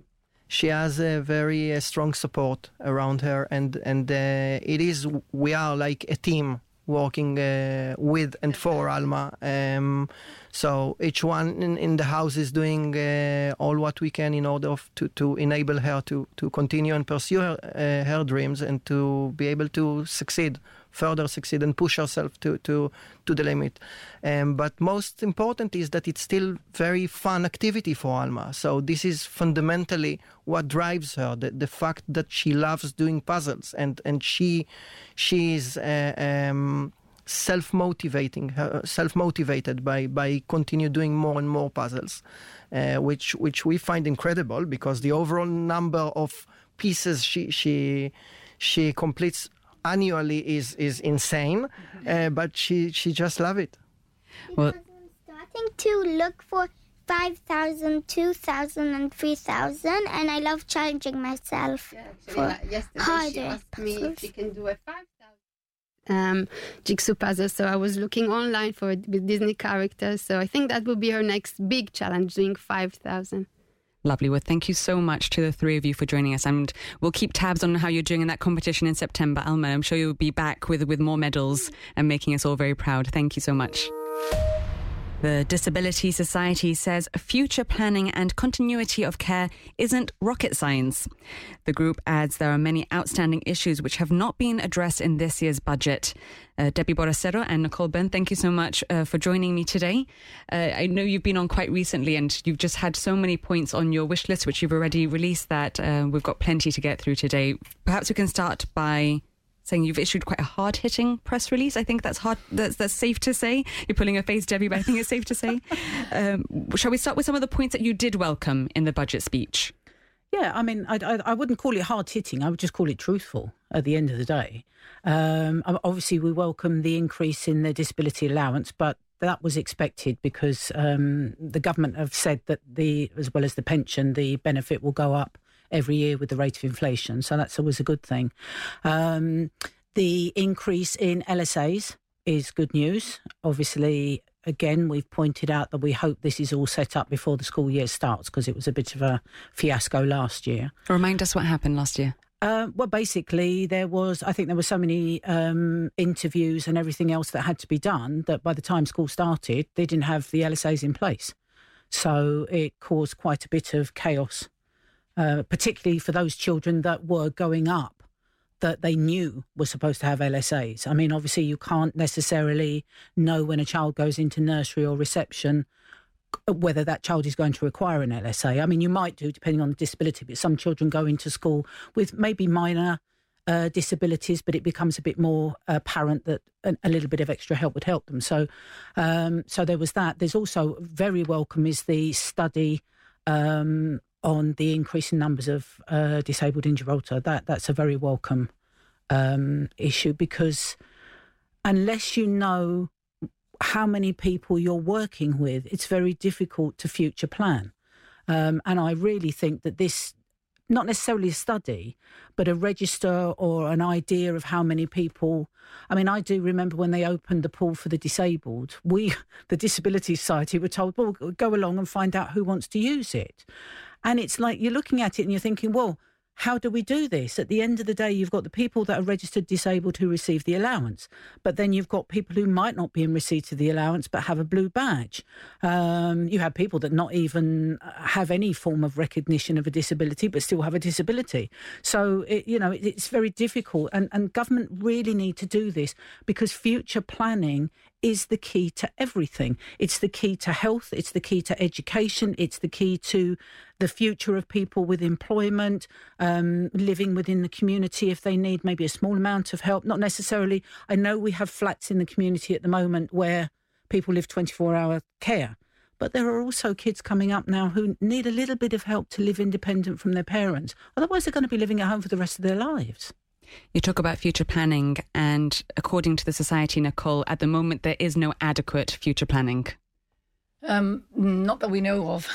she 0.48 0.68
has 0.68 1.00
a 1.00 1.22
very 1.22 1.74
uh, 1.74 1.80
strong 1.80 2.14
support 2.14 2.72
around 2.80 3.22
her, 3.22 3.48
and 3.52 3.76
and 3.86 4.12
uh, 4.12 4.60
it 4.62 4.82
is 4.82 5.08
we 5.32 5.54
are 5.54 5.76
like 5.76 6.06
a 6.10 6.16
team 6.16 6.62
working 6.88 7.40
uh, 7.40 7.96
with 7.98 8.36
and 8.42 8.56
for 8.56 8.90
Alma. 8.90 9.32
Um, 9.42 10.10
so 10.52 10.96
each 11.00 11.24
one 11.24 11.62
in, 11.64 11.78
in 11.78 11.98
the 11.98 12.04
house 12.04 12.38
is 12.38 12.52
doing 12.52 12.96
uh, 12.96 13.54
all 13.58 13.78
what 13.78 14.02
we 14.02 14.10
can 14.10 14.34
in 14.34 14.46
order 14.46 14.70
of, 14.70 14.90
to 14.96 15.08
to 15.10 15.36
enable 15.38 15.80
her 15.80 16.02
to 16.02 16.28
to 16.38 16.50
continue 16.50 16.94
and 16.94 17.08
pursue 17.08 17.40
her, 17.40 17.58
uh, 17.64 18.08
her 18.10 18.24
dreams 18.24 18.62
and 18.62 18.86
to 18.86 19.34
be 19.36 19.48
able 19.48 19.70
to 19.70 20.06
succeed 20.06 20.60
further 20.94 21.28
succeed 21.28 21.62
and 21.64 21.76
push 21.76 21.98
herself 21.98 22.40
to 22.40 22.58
to 22.60 22.90
to 23.26 23.36
the 23.36 23.44
limit. 23.44 23.80
Um, 24.24 24.56
but 24.56 24.80
most 24.80 25.22
important 25.22 25.76
is 25.76 25.90
that 25.90 26.08
it's 26.08 26.22
still 26.22 26.56
very 26.74 27.08
fun 27.08 27.44
activity 27.46 27.94
for 27.94 28.22
Alma. 28.22 28.54
So 28.54 28.80
this 28.80 29.04
is 29.04 29.26
fundamentally 29.26 30.22
what 30.46 30.70
drives 30.70 31.16
her: 31.16 31.36
the, 31.36 31.52
the 31.52 31.68
fact 31.68 32.04
that 32.08 32.32
she 32.32 32.54
loves 32.54 32.94
doing 32.94 33.20
puzzles 33.20 33.74
and 33.74 34.00
and 34.06 34.24
she 34.24 34.66
she 35.16 35.56
is. 35.56 35.78
Uh, 35.78 36.14
um, 36.18 36.94
self-motivating 37.26 38.54
self-motivated 38.84 39.82
by 39.82 40.08
by 40.08 40.44
continue 40.50 40.90
doing 40.90 41.16
more 41.16 41.40
and 41.40 41.50
more 41.50 41.70
puzzles 41.70 42.22
uh, 42.74 42.96
which 42.96 43.34
which 43.36 43.66
we 43.66 43.78
find 43.78 44.06
incredible 44.06 44.66
because 44.66 45.00
the 45.00 45.12
overall 45.14 45.46
number 45.46 46.12
of 46.18 46.46
pieces 46.76 47.24
she 47.24 47.50
she 47.50 48.12
she 48.58 48.92
completes 48.92 49.50
annually 49.86 50.40
is 50.58 50.76
is 50.76 51.00
insane 51.00 51.68
uh, 52.08 52.30
but 52.30 52.56
she 52.58 52.92
she 52.92 53.12
just 53.12 53.40
love 53.40 53.58
it 53.58 53.78
Well- 54.58 54.74
I'm 54.76 55.10
starting 55.26 55.68
to 55.78 56.04
look 56.18 56.42
for 56.42 56.68
5,000, 57.06 58.08
2,000, 58.08 58.94
and 58.96 59.14
3,000, 59.14 59.92
and 60.10 60.32
I 60.32 60.40
love 60.40 60.66
challenging 60.68 61.22
myself. 61.22 61.94
for 62.26 62.58
yesterday 62.70 63.04
harder 63.04 63.32
she 63.32 63.40
asked 63.42 63.78
me 63.78 63.94
puzzles. 63.96 64.14
if 64.14 64.20
she 64.20 64.28
can 64.30 64.54
do 64.54 64.68
a 64.68 64.76
5,000 64.86 65.04
um, 66.10 66.48
jigsaw 66.86 67.14
puzzle. 67.14 67.50
So 67.50 67.66
I 67.66 67.76
was 67.76 67.98
looking 67.98 68.32
online 68.32 68.72
for 68.74 68.92
it 68.92 69.08
with 69.08 69.28
Disney 69.28 69.54
characters. 69.54 70.22
So 70.22 70.40
I 70.40 70.48
think 70.48 70.70
that 70.70 70.86
will 70.86 70.96
be 70.96 71.10
her 71.12 71.22
next 71.24 71.68
big 71.68 71.92
challenge, 71.92 72.34
doing 72.36 72.56
5,000. 72.56 73.48
Lovely. 74.04 74.30
Well, 74.30 74.42
thank 74.44 74.68
you 74.68 74.74
so 74.74 75.00
much 75.00 75.30
to 75.32 75.42
the 75.42 75.52
three 75.52 75.78
of 75.78 75.86
you 75.86 75.94
for 75.94 76.06
joining 76.06 76.34
us. 76.34 76.46
And 76.46 76.72
we'll 77.00 77.12
keep 77.12 77.32
tabs 77.34 77.64
on 77.64 77.76
how 77.76 77.88
you're 77.88 78.04
doing 78.04 78.22
in 78.22 78.28
that 78.28 78.40
competition 78.40 78.86
in 78.86 78.96
September. 78.96 79.42
Alma, 79.46 79.70
I'm 79.70 79.82
sure 79.82 79.98
you'll 79.98 80.14
be 80.14 80.32
back 80.32 80.68
with, 80.68 80.84
with 80.84 81.00
more 81.00 81.18
medals 81.18 81.72
and 81.96 82.08
making 82.08 82.34
us 82.34 82.46
all 82.46 82.58
very 82.58 82.76
proud. 82.76 83.08
Thank 83.08 83.38
you 83.38 83.42
so 83.42 83.54
much. 83.54 83.90
The 85.24 85.46
Disability 85.46 86.12
Society 86.12 86.74
says 86.74 87.08
future 87.18 87.64
planning 87.64 88.10
and 88.10 88.36
continuity 88.36 89.04
of 89.04 89.20
care 89.20 89.50
isn't 89.78 90.12
rocket 90.20 90.54
science. 90.54 91.08
The 91.64 91.72
group 91.72 92.02
adds 92.06 92.36
there 92.36 92.52
are 92.52 92.58
many 92.58 92.88
outstanding 92.94 93.42
issues 93.46 93.82
which 93.82 93.96
have 93.96 94.12
not 94.12 94.38
been 94.38 94.60
addressed 94.60 95.00
in 95.00 95.20
this 95.20 95.42
year's 95.42 95.62
budget. 95.62 96.14
Uh, 96.58 96.72
Debbie 96.74 96.94
Borastero 96.94 97.46
and 97.48 97.64
Nicole 97.64 97.88
Byrne, 97.88 98.10
thank 98.10 98.32
you 98.32 98.36
so 98.36 98.52
much 98.52 98.84
uh, 98.90 99.06
for 99.06 99.18
joining 99.18 99.56
me 99.56 99.64
today. 99.64 100.06
Uh, 100.52 100.72
I 100.76 100.88
know 100.88 101.04
you've 101.04 101.24
been 101.24 101.38
on 101.38 101.48
quite 101.48 101.72
recently 101.72 102.18
and 102.18 102.42
you've 102.44 102.58
just 102.58 102.76
had 102.76 102.98
so 102.98 103.16
many 103.16 103.38
points 103.38 103.74
on 103.74 103.94
your 103.94 104.04
wish 104.04 104.28
list, 104.28 104.46
which 104.46 104.62
you've 104.62 104.74
already 104.74 105.08
released, 105.08 105.48
that 105.48 105.80
uh, 105.80 106.06
we've 106.12 106.22
got 106.22 106.42
plenty 106.42 106.70
to 106.70 106.82
get 106.82 107.00
through 107.00 107.16
today. 107.16 107.56
Perhaps 107.86 108.10
we 108.10 108.16
can 108.16 108.28
start 108.28 108.66
by 108.76 109.22
saying 109.64 109.84
you've 109.84 110.00
issued 110.00 110.26
quite 110.26 110.40
a 110.40 110.44
hard-hitting 110.44 111.18
press 111.20 111.52
release. 111.52 111.76
I 111.78 111.84
think 111.84 112.02
that's 112.02 112.18
hard. 112.18 112.38
That's 112.52 112.76
that's 112.76 112.94
safe 112.94 113.20
to 113.22 113.34
say. 113.34 113.64
You're 113.88 113.96
pulling 113.96 114.18
a 114.18 114.24
face, 114.24 114.46
Debbie, 114.46 114.68
but 114.68 114.80
I 114.80 114.82
think 114.82 115.00
it's 115.00 115.10
safe 115.10 115.26
to 115.26 115.36
say. 115.36 115.60
Um, 116.12 116.46
shall 116.76 116.92
we 116.92 116.98
start 116.98 117.18
with 117.18 117.26
some 117.26 117.34
of 117.34 117.42
the 117.42 117.48
points 117.48 117.74
that 117.74 117.82
you 117.82 117.94
did 117.94 118.16
welcome 118.16 118.70
in 118.76 118.84
the 118.84 118.94
budget 118.94 119.24
speech? 119.24 119.74
Yeah, 120.32 120.52
I 120.54 120.62
mean, 120.62 120.86
I, 120.88 121.00
I, 121.02 121.20
I 121.26 121.34
wouldn't 121.34 121.60
call 121.60 121.76
it 121.76 121.84
hard 121.84 122.10
hitting. 122.10 122.44
I 122.44 122.50
would 122.50 122.60
just 122.60 122.74
call 122.74 122.90
it 122.90 123.00
truthful 123.00 123.54
at 123.72 123.84
the 123.84 123.96
end 123.96 124.12
of 124.12 124.18
the 124.18 124.26
day. 124.26 124.66
Um, 125.04 125.64
obviously, 125.66 126.20
we 126.20 126.32
welcome 126.32 126.82
the 126.82 126.98
increase 126.98 127.48
in 127.48 127.64
the 127.64 127.74
disability 127.74 128.28
allowance, 128.28 128.72
but 128.72 128.98
that 129.20 129.44
was 129.44 129.58
expected 129.58 130.18
because 130.22 130.72
um, 130.76 131.36
the 131.40 131.60
government 131.60 131.98
have 131.98 132.14
said 132.14 132.42
that 132.46 132.60
the, 132.72 133.12
as 133.18 133.34
well 133.34 133.44
as 133.44 133.56
the 133.56 133.64
pension, 133.64 134.14
the 134.14 134.36
benefit 134.38 134.84
will 134.84 134.92
go 134.92 135.14
up 135.14 135.38
every 135.74 135.96
year 135.98 136.18
with 136.18 136.30
the 136.30 136.36
rate 136.36 136.58
of 136.58 136.64
inflation. 136.64 137.22
So 137.22 137.36
that's 137.36 137.60
always 137.60 137.80
a 137.80 137.84
good 137.84 138.04
thing. 138.04 138.32
Um, 138.84 139.52
the 139.96 140.32
increase 140.36 140.96
in 140.96 141.24
LSAs 141.28 141.96
is 142.26 142.52
good 142.52 142.74
news. 142.74 143.20
Obviously, 143.44 144.24
again, 144.46 144.88
we've 144.88 145.10
pointed 145.10 145.52
out 145.52 145.72
that 145.72 145.80
we 145.80 145.92
hope 145.92 146.22
this 146.22 146.40
is 146.40 146.54
all 146.54 146.68
set 146.68 146.96
up 146.96 147.10
before 147.10 147.38
the 147.38 147.44
school 147.44 147.70
year 147.70 147.88
starts 147.88 148.30
because 148.30 148.48
it 148.48 148.56
was 148.56 148.68
a 148.68 148.72
bit 148.72 148.96
of 148.96 149.02
a 149.02 149.22
fiasco 149.54 150.04
last 150.04 150.48
year. 150.48 150.72
Remind 150.90 151.22
us 151.22 151.36
what 151.36 151.46
happened 151.46 151.76
last 151.76 152.00
year. 152.00 152.16
Uh, 152.42 152.68
well, 152.76 152.88
basically, 152.88 153.66
there 153.66 153.88
was, 153.88 154.22
I 154.22 154.34
think 154.34 154.48
there 154.48 154.56
were 154.56 154.64
so 154.64 154.78
many 154.78 155.24
um, 155.24 155.92
interviews 155.96 156.68
and 156.68 156.78
everything 156.78 157.10
else 157.10 157.32
that 157.32 157.44
had 157.44 157.58
to 157.60 157.68
be 157.68 157.80
done 157.80 158.26
that 158.28 158.44
by 158.44 158.54
the 158.54 158.62
time 158.62 158.86
school 158.86 159.08
started, 159.08 159.66
they 159.76 159.86
didn't 159.86 160.04
have 160.04 160.30
the 160.32 160.42
LSAs 160.42 160.84
in 160.84 160.94
place. 160.94 161.34
So 161.90 162.46
it 162.52 162.74
caused 162.82 163.18
quite 163.18 163.46
a 163.46 163.50
bit 163.50 163.74
of 163.74 163.94
chaos, 163.94 164.50
uh, 165.18 165.44
particularly 165.44 166.00
for 166.00 166.12
those 166.12 166.36
children 166.36 166.82
that 166.82 167.06
were 167.06 167.30
going 167.30 167.68
up 167.68 168.04
that 168.60 168.82
they 168.82 168.96
knew 168.96 169.44
were 169.58 169.66
supposed 169.66 170.00
to 170.00 170.06
have 170.06 170.20
LSAs. 170.20 170.88
I 170.88 170.94
mean, 170.94 171.12
obviously, 171.12 171.44
you 171.44 171.58
can't 171.58 171.96
necessarily 171.96 172.86
know 173.18 173.44
when 173.44 173.60
a 173.60 173.66
child 173.66 173.96
goes 173.96 174.18
into 174.18 174.40
nursery 174.40 174.86
or 174.86 174.96
reception 174.96 175.66
whether 176.48 176.84
that 176.84 177.04
child 177.04 177.26
is 177.26 177.36
going 177.36 177.54
to 177.54 177.66
require 177.66 178.02
an 178.02 178.10
LSA. 178.10 178.62
I 178.62 178.66
mean, 178.66 178.82
you 178.82 178.90
might 178.90 179.16
do 179.16 179.32
depending 179.32 179.62
on 179.62 179.70
the 179.70 179.76
disability, 179.76 180.26
but 180.26 180.38
some 180.38 180.58
children 180.58 180.90
go 180.90 181.06
into 181.06 181.30
school 181.30 181.66
with 181.96 182.14
maybe 182.14 182.48
minor 182.48 183.00
uh, 183.48 183.70
disabilities, 183.70 184.42
but 184.42 184.56
it 184.56 184.64
becomes 184.64 184.98
a 184.98 185.02
bit 185.02 185.20
more 185.20 185.56
apparent 185.68 186.26
that 186.26 186.42
a, 186.64 186.76
a, 186.84 186.90
little 186.90 187.10
bit 187.10 187.20
of 187.20 187.30
extra 187.30 187.56
help 187.56 187.74
would 187.74 187.84
help 187.84 188.06
them. 188.06 188.22
So, 188.22 188.48
um, 188.96 189.44
so 189.48 189.66
there 189.66 189.78
was 189.78 189.92
that. 189.94 190.20
There's 190.20 190.36
also 190.36 190.78
very 190.80 191.24
welcome 191.24 191.68
is 191.68 191.84
the 191.84 192.14
study 192.14 192.82
um, 193.28 194.00
on 194.24 194.54
the 194.54 194.74
increase 194.74 195.12
in 195.12 195.20
numbers 195.20 195.48
of 195.48 195.82
uh, 195.88 196.22
disabled 196.22 196.66
in 196.66 196.76
Gibraltar. 196.76 197.20
That 197.20 197.46
that's 197.46 197.70
a 197.70 197.74
very 197.74 197.96
welcome 197.96 198.50
um, 199.10 199.70
issue 199.78 200.14
because 200.14 200.78
unless 201.66 202.18
you 202.18 202.28
know 202.28 202.90
how 203.62 203.86
many 203.86 204.12
people 204.12 204.60
you're 204.60 204.76
working 204.76 205.38
with, 205.38 205.66
it's 205.68 205.88
very 205.88 206.14
difficult 206.14 206.78
to 206.80 206.88
future 206.88 207.28
plan. 207.28 207.72
Um, 208.28 208.62
and 208.66 208.80
I 208.80 208.92
really 208.92 209.32
think 209.32 209.64
that 209.64 209.78
this, 209.78 210.14
not 210.74 210.86
necessarily 210.86 211.30
a 211.30 211.34
study, 211.34 211.98
but 212.36 212.48
a 212.48 212.56
register 212.56 213.34
or 213.38 213.72
an 213.72 213.82
idea 213.82 214.34
of 214.34 214.46
how 214.46 214.64
many 214.64 214.86
people. 214.86 215.50
I 215.90 215.96
mean, 215.96 216.08
I 216.08 216.20
do 216.22 216.42
remember 216.42 216.76
when 216.76 216.92
they 216.92 217.06
opened 217.06 217.44
the 217.44 217.50
pool 217.50 217.76
for 217.76 217.90
the 217.90 217.98
disabled, 217.98 218.80
we, 218.84 219.14
the 219.50 219.58
Disability 219.58 220.16
Society, 220.16 220.60
were 220.60 220.68
told, 220.68 220.98
well, 220.98 221.12
go 221.12 221.54
along 221.54 221.78
and 221.78 221.88
find 221.88 222.16
out 222.16 222.32
who 222.32 222.44
wants 222.44 222.68
to 222.70 222.80
use 222.80 223.16
it. 223.16 223.46
And 224.04 224.20
it's 224.20 224.40
like 224.40 224.60
you're 224.60 224.74
looking 224.74 225.02
at 225.02 225.20
it 225.20 225.24
and 225.24 225.32
you're 225.32 225.40
thinking, 225.40 225.72
well, 225.72 225.98
how 226.36 226.58
do 226.58 226.70
we 226.70 226.82
do 226.82 227.08
this? 227.08 227.38
At 227.38 227.48
the 227.48 227.62
end 227.62 227.80
of 227.80 227.86
the 227.86 227.94
day, 227.94 228.12
you've 228.12 228.32
got 228.32 228.44
the 228.44 228.50
people 228.50 228.86
that 228.86 229.00
are 229.00 229.04
registered 229.04 229.48
disabled 229.48 229.98
who 229.98 230.10
receive 230.10 230.44
the 230.44 230.56
allowance, 230.56 231.08
but 231.44 231.56
then 231.56 231.74
you've 231.74 231.88
got 231.88 232.08
people 232.08 232.36
who 232.36 232.48
might 232.48 232.76
not 232.76 232.92
be 232.92 233.04
in 233.04 233.14
receipt 233.14 233.52
of 233.52 233.58
the 233.58 233.70
allowance 233.70 234.08
but 234.08 234.24
have 234.24 234.40
a 234.40 234.44
blue 234.44 234.70
badge. 234.70 235.24
Um, 235.62 236.28
you 236.28 236.40
have 236.40 236.54
people 236.54 236.80
that 236.80 236.92
not 236.92 237.14
even 237.14 237.78
have 237.98 238.32
any 238.32 238.52
form 238.52 238.84
of 238.84 238.98
recognition 238.98 239.58
of 239.58 239.68
a 239.68 239.72
disability 239.72 240.28
but 240.28 240.44
still 240.44 240.64
have 240.64 240.74
a 240.74 240.80
disability. 240.80 241.50
So, 241.82 242.26
it, 242.28 242.48
you 242.48 242.60
know, 242.60 242.72
it, 242.72 242.86
it's 242.86 243.08
very 243.08 243.30
difficult, 243.30 243.90
and, 243.94 244.10
and 244.12 244.34
government 244.34 244.70
really 244.80 245.14
need 245.14 245.38
to 245.38 245.46
do 245.46 245.72
this 245.72 245.94
because 246.26 246.52
future 246.52 247.02
planning 247.02 247.70
is 248.04 248.28
the 248.28 248.38
key 248.38 248.70
to 248.70 248.90
everything. 249.00 249.58
It's 249.80 249.98
the 249.98 250.10
key 250.10 250.36
to 250.36 250.52
health, 250.52 250.90
it's 250.92 251.12
the 251.12 251.22
key 251.22 251.42
to 251.44 251.60
education, 251.60 252.36
it's 252.38 252.60
the 252.60 252.68
key 252.68 252.98
to 253.00 253.38
the 253.80 253.88
future 253.88 254.38
of 254.38 254.48
people 254.48 254.86
with 254.86 255.02
employment, 255.02 255.88
um, 256.20 256.70
living 256.74 257.16
within 257.16 257.42
the 257.42 257.50
community 257.50 258.12
if 258.12 258.22
they 258.22 258.38
need 258.38 258.64
maybe 258.64 258.86
a 258.86 258.90
small 258.90 259.16
amount 259.16 259.54
of 259.54 259.62
help. 259.62 259.86
Not 259.86 260.00
necessarily, 260.00 260.62
I 260.90 260.96
know 260.96 261.18
we 261.18 261.32
have 261.32 261.50
flats 261.50 261.90
in 261.90 261.98
the 261.98 262.06
community 262.06 262.54
at 262.54 262.62
the 262.62 262.68
moment 262.68 263.14
where 263.14 263.50
people 263.90 264.14
live 264.14 264.28
24 264.28 264.76
hour 264.76 265.02
care. 265.20 265.58
But 265.98 266.12
there 266.12 266.28
are 266.28 266.42
also 266.42 266.74
kids 266.74 267.02
coming 267.02 267.32
up 267.32 267.48
now 267.48 267.70
who 267.70 267.96
need 268.02 268.28
a 268.28 268.32
little 268.32 268.58
bit 268.58 268.74
of 268.74 268.84
help 268.84 269.10
to 269.12 269.22
live 269.22 269.40
independent 269.40 270.02
from 270.02 270.12
their 270.12 270.24
parents. 270.24 270.76
Otherwise, 270.98 271.24
they're 271.24 271.32
going 271.32 271.44
to 271.44 271.48
be 271.48 271.58
living 271.58 271.80
at 271.80 271.88
home 271.88 272.02
for 272.02 272.10
the 272.10 272.18
rest 272.18 272.38
of 272.38 272.44
their 272.44 272.56
lives. 272.56 273.14
You 273.74 273.82
talk 273.82 274.00
about 274.00 274.18
future 274.18 274.46
planning, 274.46 274.98
and 275.14 275.62
according 275.78 276.16
to 276.18 276.26
the 276.26 276.34
Society, 276.34 276.82
Nicole, 276.82 277.24
at 277.28 277.40
the 277.40 277.48
moment 277.48 277.84
there 277.84 277.96
is 278.00 278.16
no 278.18 278.34
adequate 278.42 278.92
future 278.92 279.26
planning. 279.26 279.68
Um, 280.66 281.04
not 281.16 281.60
that 281.60 281.70
we 281.72 281.82
know 281.82 282.10
of. 282.12 282.28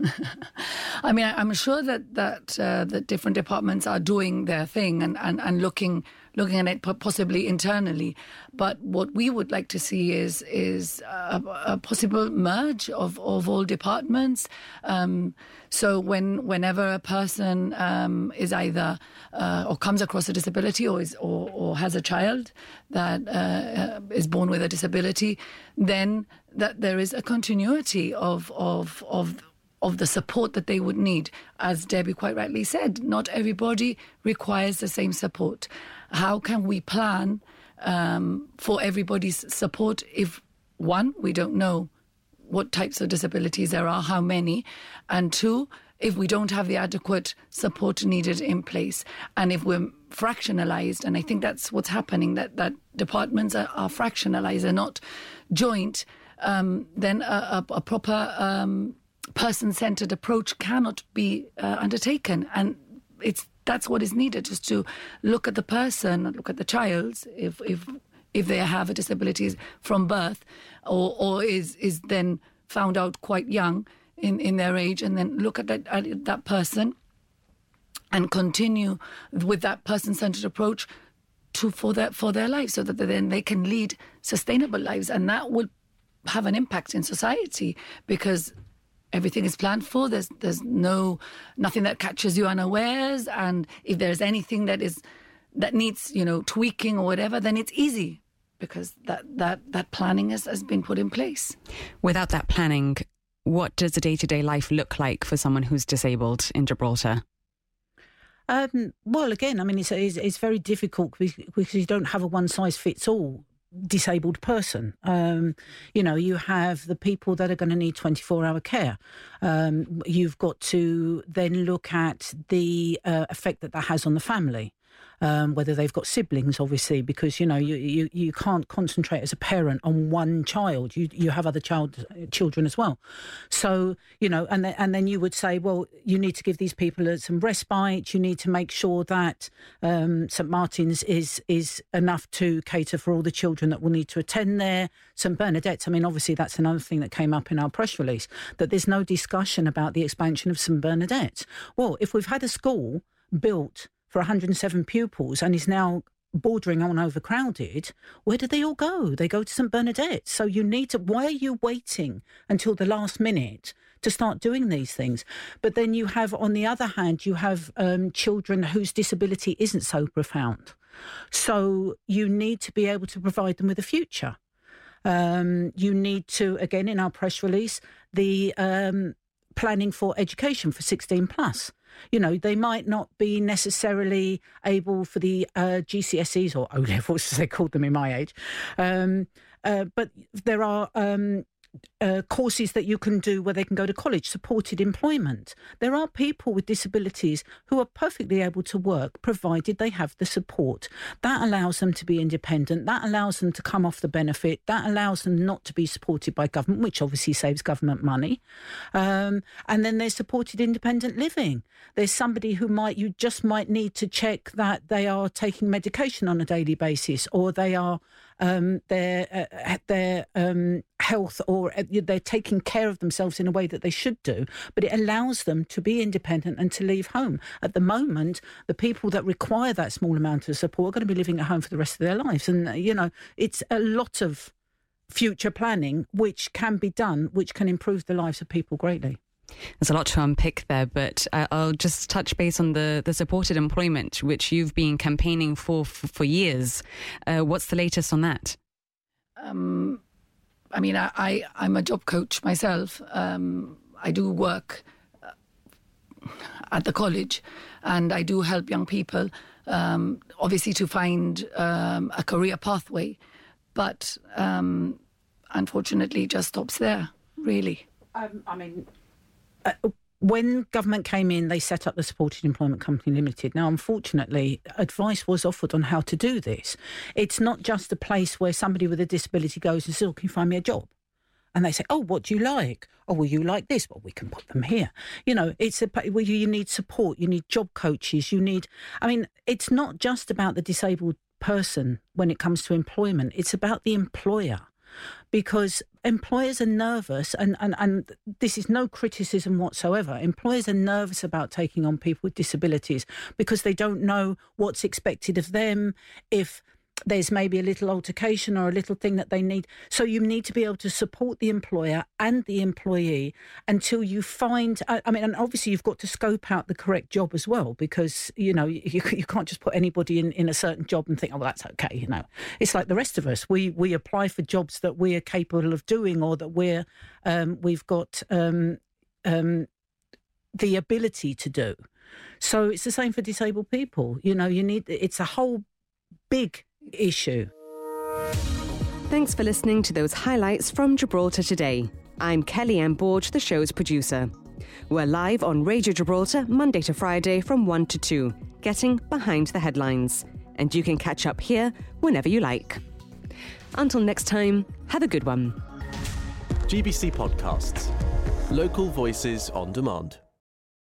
I 1.02 1.12
mean, 1.12 1.24
I'm 1.24 1.52
sure 1.54 1.82
that 1.82 2.14
that 2.14 2.58
uh, 2.58 2.84
that 2.86 3.06
different 3.06 3.34
departments 3.34 3.86
are 3.86 4.00
doing 4.00 4.44
their 4.46 4.66
thing 4.66 5.02
and, 5.02 5.16
and, 5.18 5.40
and 5.40 5.60
looking 5.60 6.04
looking 6.36 6.58
at 6.58 6.68
it 6.68 6.82
possibly 7.00 7.46
internally. 7.46 8.16
But 8.52 8.80
what 8.80 9.14
we 9.14 9.30
would 9.30 9.50
like 9.50 9.68
to 9.68 9.78
see 9.78 10.12
is 10.12 10.42
is 10.42 11.00
a, 11.02 11.42
a 11.66 11.78
possible 11.78 12.30
merge 12.30 12.90
of, 12.90 13.18
of 13.20 13.48
all 13.48 13.64
departments. 13.64 14.48
Um, 14.84 15.34
so 15.70 16.00
when 16.00 16.46
whenever 16.46 16.92
a 16.92 16.98
person 16.98 17.74
um, 17.74 18.32
is 18.36 18.52
either 18.52 18.98
uh, 19.32 19.66
or 19.68 19.76
comes 19.76 20.02
across 20.02 20.28
a 20.28 20.32
disability 20.32 20.86
or 20.86 21.00
is 21.00 21.14
or, 21.20 21.50
or 21.52 21.76
has 21.78 21.94
a 21.94 22.00
child 22.02 22.52
that 22.90 23.26
uh, 23.28 24.00
is 24.10 24.26
born 24.26 24.50
with 24.50 24.62
a 24.62 24.68
disability, 24.68 25.38
then 25.76 26.26
that 26.54 26.80
there 26.80 26.98
is 26.98 27.12
a 27.12 27.22
continuity 27.22 28.12
of 28.14 28.50
of 28.54 29.02
of 29.08 29.42
of 29.82 29.98
the 29.98 30.06
support 30.06 30.54
that 30.54 30.66
they 30.66 30.80
would 30.80 30.96
need. 30.96 31.30
As 31.58 31.84
Debbie 31.84 32.14
quite 32.14 32.36
rightly 32.36 32.64
said, 32.64 33.02
not 33.02 33.28
everybody 33.28 33.98
requires 34.22 34.78
the 34.78 34.88
same 34.88 35.12
support. 35.12 35.68
How 36.12 36.38
can 36.38 36.64
we 36.64 36.80
plan 36.80 37.42
um, 37.80 38.48
for 38.58 38.80
everybody's 38.80 39.44
support 39.52 40.02
if, 40.14 40.40
one, 40.76 41.14
we 41.20 41.32
don't 41.32 41.54
know 41.54 41.88
what 42.48 42.70
types 42.70 43.00
of 43.00 43.08
disabilities 43.08 43.70
there 43.70 43.88
are, 43.88 44.02
how 44.02 44.20
many, 44.20 44.64
and 45.08 45.32
two, 45.32 45.68
if 45.98 46.16
we 46.16 46.26
don't 46.26 46.50
have 46.50 46.68
the 46.68 46.76
adequate 46.76 47.34
support 47.50 48.04
needed 48.04 48.40
in 48.40 48.62
place, 48.62 49.04
and 49.36 49.52
if 49.52 49.64
we're 49.64 49.88
fractionalized, 50.10 51.04
and 51.04 51.16
I 51.16 51.22
think 51.22 51.42
that's 51.42 51.72
what's 51.72 51.88
happening, 51.88 52.34
that, 52.34 52.56
that 52.56 52.72
departments 52.94 53.54
are, 53.54 53.68
are 53.74 53.88
fractionalized, 53.88 54.62
they're 54.62 54.72
not 54.72 55.00
joint, 55.52 56.04
um, 56.40 56.86
then 56.96 57.22
a, 57.22 57.64
a, 57.68 57.74
a 57.74 57.80
proper 57.80 58.34
um, 58.38 58.94
person 59.34 59.72
centered 59.72 60.12
approach 60.12 60.58
cannot 60.58 61.02
be 61.14 61.46
uh, 61.58 61.76
undertaken. 61.78 62.48
And 62.54 62.76
it's 63.22 63.46
that's 63.64 63.88
what 63.88 64.02
is 64.02 64.12
needed 64.12 64.50
is 64.50 64.60
to 64.60 64.84
look 65.22 65.46
at 65.46 65.54
the 65.54 65.62
person, 65.62 66.24
look 66.32 66.50
at 66.50 66.56
the 66.56 66.64
child, 66.64 67.24
if 67.36 67.60
if 67.64 67.86
if 68.34 68.46
they 68.46 68.58
have 68.58 68.90
a 68.90 68.94
disability 68.94 69.56
from 69.80 70.06
birth, 70.06 70.44
or 70.86 71.14
or 71.18 71.44
is 71.44 71.76
is 71.76 72.00
then 72.00 72.40
found 72.68 72.96
out 72.96 73.20
quite 73.20 73.48
young 73.48 73.86
in, 74.16 74.40
in 74.40 74.56
their 74.56 74.76
age, 74.76 75.02
and 75.02 75.16
then 75.16 75.38
look 75.38 75.58
at 75.58 75.66
that 75.66 75.86
at 75.88 76.24
that 76.24 76.44
person 76.44 76.94
and 78.10 78.30
continue 78.30 78.98
with 79.32 79.62
that 79.62 79.84
person 79.84 80.14
centered 80.14 80.44
approach 80.44 80.86
to 81.52 81.70
for 81.70 81.92
their 81.92 82.10
for 82.10 82.32
their 82.32 82.48
lives, 82.48 82.74
so 82.74 82.82
that 82.82 82.96
then 82.96 83.28
they 83.28 83.42
can 83.42 83.64
lead 83.64 83.96
sustainable 84.22 84.80
lives, 84.80 85.08
and 85.10 85.28
that 85.28 85.50
will 85.50 85.68
have 86.26 86.46
an 86.46 86.54
impact 86.54 86.94
in 86.94 87.02
society 87.02 87.76
because 88.06 88.52
everything 89.12 89.44
is 89.44 89.56
planned 89.56 89.86
for. 89.86 90.08
There's 90.08 90.28
there's 90.40 90.62
no 90.62 91.18
nothing 91.56 91.82
that 91.84 91.98
catches 91.98 92.36
you 92.36 92.46
unawares, 92.46 93.28
and 93.28 93.66
if 93.84 93.98
there's 93.98 94.20
anything 94.20 94.66
that 94.66 94.82
is 94.82 95.00
that 95.54 95.74
needs 95.74 96.10
you 96.14 96.24
know 96.24 96.42
tweaking 96.42 96.98
or 96.98 97.04
whatever, 97.04 97.40
then 97.40 97.56
it's 97.56 97.72
easy 97.74 98.22
because 98.58 98.94
that 99.06 99.22
that 99.36 99.60
that 99.72 99.90
planning 99.90 100.30
has, 100.30 100.44
has 100.44 100.62
been 100.62 100.82
put 100.82 100.98
in 100.98 101.10
place. 101.10 101.56
Without 102.00 102.30
that 102.30 102.48
planning, 102.48 102.96
what 103.44 103.74
does 103.76 103.96
a 103.96 104.00
day 104.00 104.16
to 104.16 104.26
day 104.26 104.42
life 104.42 104.70
look 104.70 104.98
like 104.98 105.24
for 105.24 105.36
someone 105.36 105.64
who's 105.64 105.84
disabled 105.84 106.50
in 106.54 106.66
Gibraltar? 106.66 107.22
Um, 108.48 108.92
well, 109.04 109.32
again, 109.32 109.60
I 109.60 109.64
mean, 109.64 109.78
it's, 109.78 109.92
it's, 109.92 110.16
it's 110.16 110.36
very 110.36 110.58
difficult 110.58 111.14
because 111.18 111.74
you 111.74 111.86
don't 111.86 112.06
have 112.06 112.22
a 112.22 112.26
one 112.26 112.48
size 112.48 112.76
fits 112.76 113.08
all 113.08 113.44
disabled 113.86 114.40
person. 114.40 114.94
Um, 115.02 115.54
you 115.94 116.02
know, 116.02 116.14
you 116.14 116.36
have 116.36 116.86
the 116.86 116.96
people 116.96 117.34
that 117.36 117.50
are 117.50 117.56
going 117.56 117.70
to 117.70 117.76
need 117.76 117.96
24 117.96 118.44
hour 118.44 118.60
care. 118.60 118.98
Um, 119.40 120.02
you've 120.06 120.38
got 120.38 120.60
to 120.60 121.22
then 121.26 121.64
look 121.64 121.92
at 121.92 122.34
the 122.48 123.00
uh, 123.04 123.26
effect 123.30 123.60
that 123.60 123.72
that 123.72 123.84
has 123.84 124.06
on 124.06 124.14
the 124.14 124.20
family. 124.20 124.72
Um, 125.22 125.54
whether 125.54 125.74
they've 125.74 125.92
got 125.92 126.06
siblings, 126.06 126.58
obviously, 126.58 127.00
because 127.00 127.38
you 127.38 127.46
know 127.46 127.56
you, 127.56 127.76
you, 127.76 128.08
you 128.12 128.32
can't 128.32 128.66
concentrate 128.66 129.20
as 129.20 129.32
a 129.32 129.36
parent 129.36 129.80
on 129.84 130.10
one 130.10 130.44
child. 130.44 130.96
You 130.96 131.08
you 131.12 131.30
have 131.30 131.46
other 131.46 131.60
child 131.60 132.04
children 132.32 132.66
as 132.66 132.76
well. 132.76 132.98
So 133.48 133.96
you 134.18 134.28
know, 134.28 134.46
and 134.50 134.64
then, 134.64 134.74
and 134.78 134.94
then 134.94 135.06
you 135.06 135.20
would 135.20 135.34
say, 135.34 135.58
well, 135.60 135.86
you 136.04 136.18
need 136.18 136.34
to 136.36 136.42
give 136.42 136.58
these 136.58 136.74
people 136.74 137.16
some 137.18 137.38
respite. 137.38 138.12
You 138.12 138.20
need 138.20 138.38
to 138.40 138.50
make 138.50 138.72
sure 138.72 139.04
that 139.04 139.48
um, 139.80 140.28
St 140.28 140.50
Martin's 140.50 141.04
is 141.04 141.40
is 141.46 141.82
enough 141.94 142.28
to 142.32 142.60
cater 142.62 142.98
for 142.98 143.12
all 143.12 143.22
the 143.22 143.30
children 143.30 143.70
that 143.70 143.80
will 143.80 143.90
need 143.90 144.08
to 144.08 144.18
attend 144.18 144.60
there. 144.60 144.90
St 145.14 145.38
Bernadette's. 145.38 145.86
I 145.86 145.92
mean, 145.92 146.04
obviously, 146.04 146.34
that's 146.34 146.58
another 146.58 146.80
thing 146.80 146.98
that 146.98 147.12
came 147.12 147.32
up 147.32 147.52
in 147.52 147.60
our 147.60 147.70
press 147.70 147.98
release 147.98 148.26
that 148.58 148.70
there's 148.70 148.88
no 148.88 149.04
discussion 149.04 149.68
about 149.68 149.94
the 149.94 150.02
expansion 150.02 150.50
of 150.50 150.58
St 150.58 150.80
Bernadette. 150.80 151.46
Well, 151.76 151.96
if 152.00 152.12
we've 152.12 152.26
had 152.26 152.42
a 152.42 152.48
school 152.48 153.02
built 153.38 153.88
for 154.12 154.18
107 154.18 154.84
pupils 154.84 155.42
and 155.42 155.54
is 155.54 155.66
now 155.66 156.02
bordering 156.34 156.82
on 156.82 156.98
overcrowded, 156.98 157.92
where 158.24 158.36
do 158.36 158.46
they 158.46 158.62
all 158.62 158.74
go? 158.74 159.14
They 159.14 159.26
go 159.26 159.42
to 159.42 159.52
St 159.52 159.70
Bernadette. 159.70 160.28
So 160.28 160.44
you 160.44 160.62
need 160.62 160.90
to, 160.90 160.98
why 160.98 161.24
are 161.24 161.30
you 161.30 161.58
waiting 161.62 162.20
until 162.48 162.74
the 162.74 162.84
last 162.84 163.18
minute 163.20 163.72
to 164.02 164.10
start 164.10 164.38
doing 164.38 164.68
these 164.68 164.92
things? 164.92 165.24
But 165.62 165.74
then 165.74 165.94
you 165.94 166.06
have, 166.06 166.34
on 166.34 166.52
the 166.52 166.66
other 166.66 166.88
hand, 166.88 167.24
you 167.24 167.34
have 167.34 167.70
um, 167.78 168.10
children 168.10 168.62
whose 168.62 168.92
disability 168.92 169.56
isn't 169.58 169.80
so 169.82 170.06
profound. 170.06 170.74
So 171.30 171.94
you 172.06 172.28
need 172.28 172.60
to 172.60 172.72
be 172.72 172.86
able 172.86 173.06
to 173.08 173.20
provide 173.20 173.56
them 173.56 173.68
with 173.68 173.78
a 173.78 173.82
future. 173.82 174.36
Um, 175.06 175.72
you 175.74 175.94
need 175.94 176.28
to, 176.28 176.58
again, 176.60 176.86
in 176.86 177.00
our 177.00 177.10
press 177.10 177.42
release, 177.42 177.80
the 178.12 178.52
um, 178.58 179.14
planning 179.56 179.90
for 179.90 180.14
education 180.18 180.70
for 180.70 180.82
16 180.82 181.26
plus. 181.28 181.72
You 182.10 182.20
know, 182.20 182.36
they 182.36 182.56
might 182.56 182.86
not 182.86 183.08
be 183.18 183.40
necessarily 183.40 184.40
able 184.64 185.04
for 185.04 185.18
the 185.18 185.48
uh, 185.56 185.82
GCSEs 185.84 186.56
or 186.56 186.68
O 186.72 186.80
levels, 186.80 187.32
as 187.32 187.38
they 187.38 187.46
called 187.46 187.72
them 187.72 187.84
in 187.84 187.92
my 187.92 188.14
age. 188.14 188.34
Um, 188.78 189.26
uh, 189.64 189.84
but 189.94 190.10
there 190.44 190.62
are 190.62 190.90
um, 190.94 191.44
uh, 192.00 192.22
courses 192.28 192.72
that 192.72 192.84
you 192.84 192.98
can 192.98 193.18
do 193.18 193.42
where 193.42 193.54
they 193.54 193.64
can 193.64 193.76
go 193.76 193.86
to 193.86 193.94
college, 193.94 194.28
supported 194.28 194.80
employment. 194.80 195.54
There 195.78 195.94
are 195.94 196.06
people 196.06 196.52
with 196.52 196.66
disabilities 196.66 197.44
who 197.66 197.78
are 197.80 197.86
perfectly 197.86 198.42
able 198.42 198.62
to 198.64 198.78
work 198.78 199.22
provided 199.22 199.78
they 199.78 199.90
have 199.90 200.16
the 200.18 200.26
support. 200.26 200.88
That 201.22 201.42
allows 201.42 201.78
them 201.80 201.92
to 201.94 202.04
be 202.04 202.20
independent. 202.20 202.86
That 202.86 203.04
allows 203.04 203.40
them 203.40 203.52
to 203.52 203.62
come 203.62 203.86
off 203.86 204.00
the 204.00 204.08
benefit. 204.08 204.60
That 204.66 204.86
allows 204.86 205.22
them 205.22 205.44
not 205.44 205.64
to 205.64 205.72
be 205.74 205.86
supported 205.86 206.34
by 206.34 206.46
government, 206.48 206.82
which 206.82 207.00
obviously 207.00 207.32
saves 207.32 207.62
government 207.62 208.02
money. 208.02 208.42
Um, 208.92 209.42
and 209.68 209.84
then 209.84 209.98
there's 209.98 210.14
supported 210.14 210.60
independent 210.60 211.16
living. 211.16 211.62
There's 211.94 212.12
somebody 212.12 212.54
who 212.54 212.68
might, 212.68 212.98
you 212.98 213.10
just 213.10 213.44
might 213.44 213.70
need 213.70 213.94
to 213.94 214.06
check 214.06 214.50
that 214.52 214.88
they 214.88 215.06
are 215.06 215.28
taking 215.28 215.70
medication 215.70 216.28
on 216.28 216.40
a 216.40 216.44
daily 216.44 216.74
basis 216.74 217.28
or 217.32 217.52
they 217.52 217.74
are 217.74 218.00
um, 218.40 218.80
their 218.88 219.48
uh, 219.66 219.78
their 219.86 220.26
um, 220.34 220.82
health 221.00 221.40
or 221.46 221.72
uh, 221.78 221.82
they're 221.90 222.20
taking 222.20 222.60
care 222.60 222.88
of 222.88 222.98
themselves 223.00 223.40
in 223.40 223.46
a 223.46 223.50
way 223.50 223.66
that 223.66 223.82
they 223.82 223.90
should 223.90 224.22
do, 224.22 224.46
but 224.74 224.84
it 224.84 224.92
allows 224.92 225.44
them 225.44 225.64
to 225.66 225.80
be 225.80 226.02
independent 226.02 226.58
and 226.58 226.70
to 226.72 226.84
leave 226.84 227.08
home. 227.08 227.40
At 227.62 227.74
the 227.74 227.80
moment, 227.80 228.40
the 228.66 228.74
people 228.74 229.10
that 229.10 229.24
require 229.24 229.72
that 229.74 229.92
small 229.92 230.16
amount 230.16 230.48
of 230.48 230.56
support 230.56 230.88
are 230.88 230.92
going 230.92 231.08
to 231.08 231.14
be 231.14 231.18
living 231.18 231.40
at 231.40 231.46
home 231.46 231.60
for 231.60 231.70
the 231.70 231.76
rest 231.76 231.94
of 231.94 231.98
their 231.98 232.16
lives, 232.16 232.48
and 232.48 232.68
uh, 232.68 232.72
you 232.72 232.94
know 232.94 233.10
it's 233.36 233.62
a 233.70 233.78
lot 233.78 234.20
of 234.20 234.52
future 235.10 235.50
planning 235.50 236.06
which 236.12 236.52
can 236.52 236.76
be 236.76 236.90
done, 236.90 237.28
which 237.32 237.54
can 237.54 237.68
improve 237.68 238.06
the 238.06 238.14
lives 238.14 238.40
of 238.40 238.48
people 238.48 238.76
greatly. 238.76 239.18
There's 239.78 239.90
a 239.90 239.94
lot 239.94 240.06
to 240.06 240.22
unpick 240.22 240.64
there, 240.68 240.86
but 240.86 241.26
I'll 241.32 241.72
just 241.72 242.08
touch 242.08 242.36
base 242.36 242.60
on 242.60 242.72
the, 242.72 243.02
the 243.04 243.14
supported 243.14 243.56
employment, 243.56 244.22
which 244.22 244.52
you've 244.52 244.74
been 244.74 244.98
campaigning 244.98 245.54
for 245.56 245.84
for, 245.84 246.06
for 246.08 246.24
years. 246.24 246.82
Uh, 247.26 247.40
what's 247.40 247.66
the 247.66 247.76
latest 247.76 248.12
on 248.12 248.20
that? 248.22 248.56
Um, 249.42 250.00
I 250.70 250.80
mean, 250.80 250.96
I, 250.96 251.10
I, 251.16 251.64
am 251.64 251.76
a 251.76 251.82
job 251.82 252.04
coach 252.06 252.42
myself. 252.44 253.02
Um, 253.10 253.76
I 254.02 254.10
do 254.10 254.30
work 254.30 254.84
uh, 255.22 256.28
at 256.70 256.84
the 256.84 256.92
college 256.92 257.42
and 257.82 258.12
I 258.12 258.22
do 258.22 258.40
help 258.40 258.70
young 258.70 258.86
people, 258.86 259.28
um, 259.66 260.20
obviously, 260.38 260.72
to 260.74 260.86
find 260.86 261.48
um, 261.56 262.12
a 262.16 262.22
career 262.22 262.56
pathway. 262.56 263.18
But 263.74 264.16
um, 264.36 264.98
unfortunately, 265.50 266.24
it 266.24 266.30
just 266.30 266.48
stops 266.48 266.78
there, 266.78 267.10
really. 267.36 267.86
Um, 268.14 268.42
I 268.46 268.56
mean, 268.56 268.86
uh, 269.64 269.88
when 270.22 270.66
government 270.70 271.04
came 271.04 271.32
in, 271.32 271.48
they 271.48 271.58
set 271.58 271.86
up 271.86 271.96
the 271.96 272.02
Supported 272.04 272.44
Employment 272.44 272.80
Company 272.80 273.16
Limited. 273.16 273.56
Now, 273.56 273.66
unfortunately, 273.66 274.60
advice 274.76 275.26
was 275.26 275.44
offered 275.44 275.74
on 275.74 275.82
how 275.82 276.00
to 276.02 276.16
do 276.16 276.40
this. 276.40 276.76
It's 277.16 277.40
not 277.40 277.62
just 277.62 277.90
a 277.90 277.96
place 277.96 278.38
where 278.38 278.52
somebody 278.52 278.86
with 278.86 279.00
a 279.00 279.06
disability 279.06 279.58
goes 279.58 279.86
and 279.86 279.96
says, 279.96 280.06
oh, 280.06 280.12
can 280.12 280.26
you 280.26 280.32
find 280.32 280.48
me 280.48 280.56
a 280.56 280.60
job? 280.60 280.86
And 281.54 281.64
they 281.64 281.72
say, 281.72 281.84
oh, 281.90 281.98
what 281.98 282.22
do 282.22 282.34
you 282.34 282.40
like? 282.40 282.86
Oh, 283.08 283.14
well, 283.14 283.26
you 283.26 283.42
like 283.42 283.66
this? 283.66 283.90
Well, 283.90 284.00
we 284.04 284.12
can 284.12 284.30
put 284.30 284.46
them 284.48 284.62
here. 284.62 284.92
You 285.26 285.34
know, 285.34 285.54
it's 285.58 285.82
a 285.82 285.90
well, 286.10 286.24
you 286.24 286.46
need 286.46 286.68
support, 286.68 287.18
you 287.18 287.26
need 287.26 287.48
job 287.48 287.74
coaches, 287.74 288.30
you 288.30 288.40
need. 288.40 288.68
I 289.00 289.08
mean, 289.08 289.26
it's 289.46 289.70
not 289.70 289.98
just 289.98 290.30
about 290.30 290.54
the 290.54 290.62
disabled 290.62 291.16
person 291.40 291.98
when 292.14 292.30
it 292.30 292.38
comes 292.38 292.62
to 292.62 292.74
employment. 292.74 293.32
It's 293.34 293.52
about 293.52 293.82
the 293.82 293.92
employer 293.92 294.60
because 295.32 295.82
employers 296.04 296.60
are 296.60 296.66
nervous, 296.66 297.34
and, 297.34 297.56
and, 297.60 297.74
and 297.78 298.12
this 298.40 298.58
is 298.58 298.68
no 298.68 298.88
criticism 298.88 299.58
whatsoever. 299.58 300.18
Employers 300.20 300.68
are 300.68 300.74
nervous 300.74 301.22
about 301.22 301.50
taking 301.50 301.86
on 301.86 301.98
people 301.98 302.20
with 302.24 302.34
disabilities 302.34 303.06
because 303.36 303.62
they 303.62 303.74
don't 303.74 304.02
know 304.02 304.36
what's 304.56 304.84
expected 304.84 305.38
of 305.38 305.52
them, 305.52 305.94
if 306.30 306.62
there's 307.06 307.30
maybe 307.30 307.58
a 307.58 307.62
little 307.62 307.90
altercation 307.90 308.56
or 308.56 308.68
a 308.68 308.72
little 308.72 308.94
thing 308.94 309.16
that 309.16 309.30
they 309.30 309.42
need. 309.42 309.66
So 309.88 310.04
you 310.04 310.20
need 310.20 310.44
to 310.46 310.52
be 310.52 310.64
able 310.64 310.76
to 310.76 310.90
support 310.90 311.38
the 311.38 311.48
employer 311.48 312.04
and 312.18 312.44
the 312.44 312.62
employee 312.62 313.34
until 313.66 314.02
you 314.02 314.22
find. 314.22 314.80
I, 314.88 315.10
mean, 315.10 315.24
and 315.24 315.36
obviously 315.36 315.72
you've 315.72 315.82
got 315.82 315.98
to 316.00 316.06
scope 316.06 316.50
out 316.50 316.68
the 316.68 316.74
correct 316.74 317.10
job 317.10 317.34
as 317.34 317.48
well 317.48 317.74
because 317.74 318.30
you 318.36 318.52
know 318.52 318.66
you, 318.66 319.02
you 319.12 319.24
can't 319.24 319.48
just 319.48 319.60
put 319.60 319.74
anybody 319.74 320.18
in, 320.18 320.32
in 320.32 320.48
a 320.48 320.54
certain 320.54 320.86
job 320.86 321.08
and 321.08 321.18
think, 321.18 321.34
oh, 321.34 321.38
that's 321.38 321.64
okay. 321.66 321.96
You 321.96 322.06
know, 322.06 322.24
it's 322.60 322.74
like 322.74 322.88
the 322.88 322.94
rest 322.94 323.18
of 323.18 323.26
us. 323.26 323.48
We 323.48 323.70
we 323.70 323.92
apply 323.92 324.28
for 324.28 324.42
jobs 324.42 324.80
that 324.80 324.96
we 324.96 325.14
are 325.14 325.20
capable 325.20 325.72
of 325.72 325.84
doing 325.86 326.22
or 326.22 326.36
that 326.36 326.48
we're 326.48 326.84
um, 327.24 327.58
we've 327.60 327.86
got 327.86 328.22
um, 328.30 328.78
um, 329.24 329.66
the 330.54 330.76
ability 330.76 331.34
to 331.34 331.48
do. 331.50 331.74
So 332.38 332.70
it's 332.70 332.84
the 332.84 332.90
same 332.90 333.12
for 333.12 333.22
disabled 333.22 333.70
people. 333.70 334.18
You 334.22 334.34
know, 334.34 334.46
you 334.46 334.62
need 334.62 334.84
it's 334.86 335.20
a 335.20 335.24
whole 335.24 335.64
big 336.28 336.64
issue. 336.92 337.46
Thanks 339.08 339.34
for 339.34 339.44
listening 339.44 339.82
to 339.82 339.92
those 339.92 340.12
highlights 340.12 340.70
from 340.70 340.96
Gibraltar 340.96 341.42
today. 341.42 341.90
I'm 342.20 342.42
Kelly 342.42 342.78
Ann 342.78 342.94
Borge, 342.96 343.30
the 343.30 343.40
show's 343.40 343.72
producer. 343.72 344.30
We're 344.88 345.06
live 345.06 345.42
on 345.42 345.64
Radio 345.64 345.92
Gibraltar 345.92 346.46
Monday 346.48 346.80
to 346.82 346.94
Friday 346.94 347.40
from 347.40 347.66
1 347.66 347.86
to 347.86 347.98
2, 347.98 348.34
getting 348.60 348.96
behind 349.10 349.48
the 349.48 349.58
headlines. 349.58 350.24
And 350.56 350.74
you 350.74 350.82
can 350.82 350.98
catch 350.98 351.26
up 351.26 351.40
here 351.40 351.72
whenever 352.00 352.28
you 352.28 352.40
like. 352.40 352.78
Until 353.74 354.00
next 354.00 354.24
time, 354.24 354.64
have 354.88 355.02
a 355.02 355.08
good 355.08 355.24
one. 355.24 355.62
GBC 356.66 357.12
Podcasts. 357.12 357.90
Local 358.50 358.90
voices 358.90 359.50
on 359.50 359.72
demand. 359.72 360.18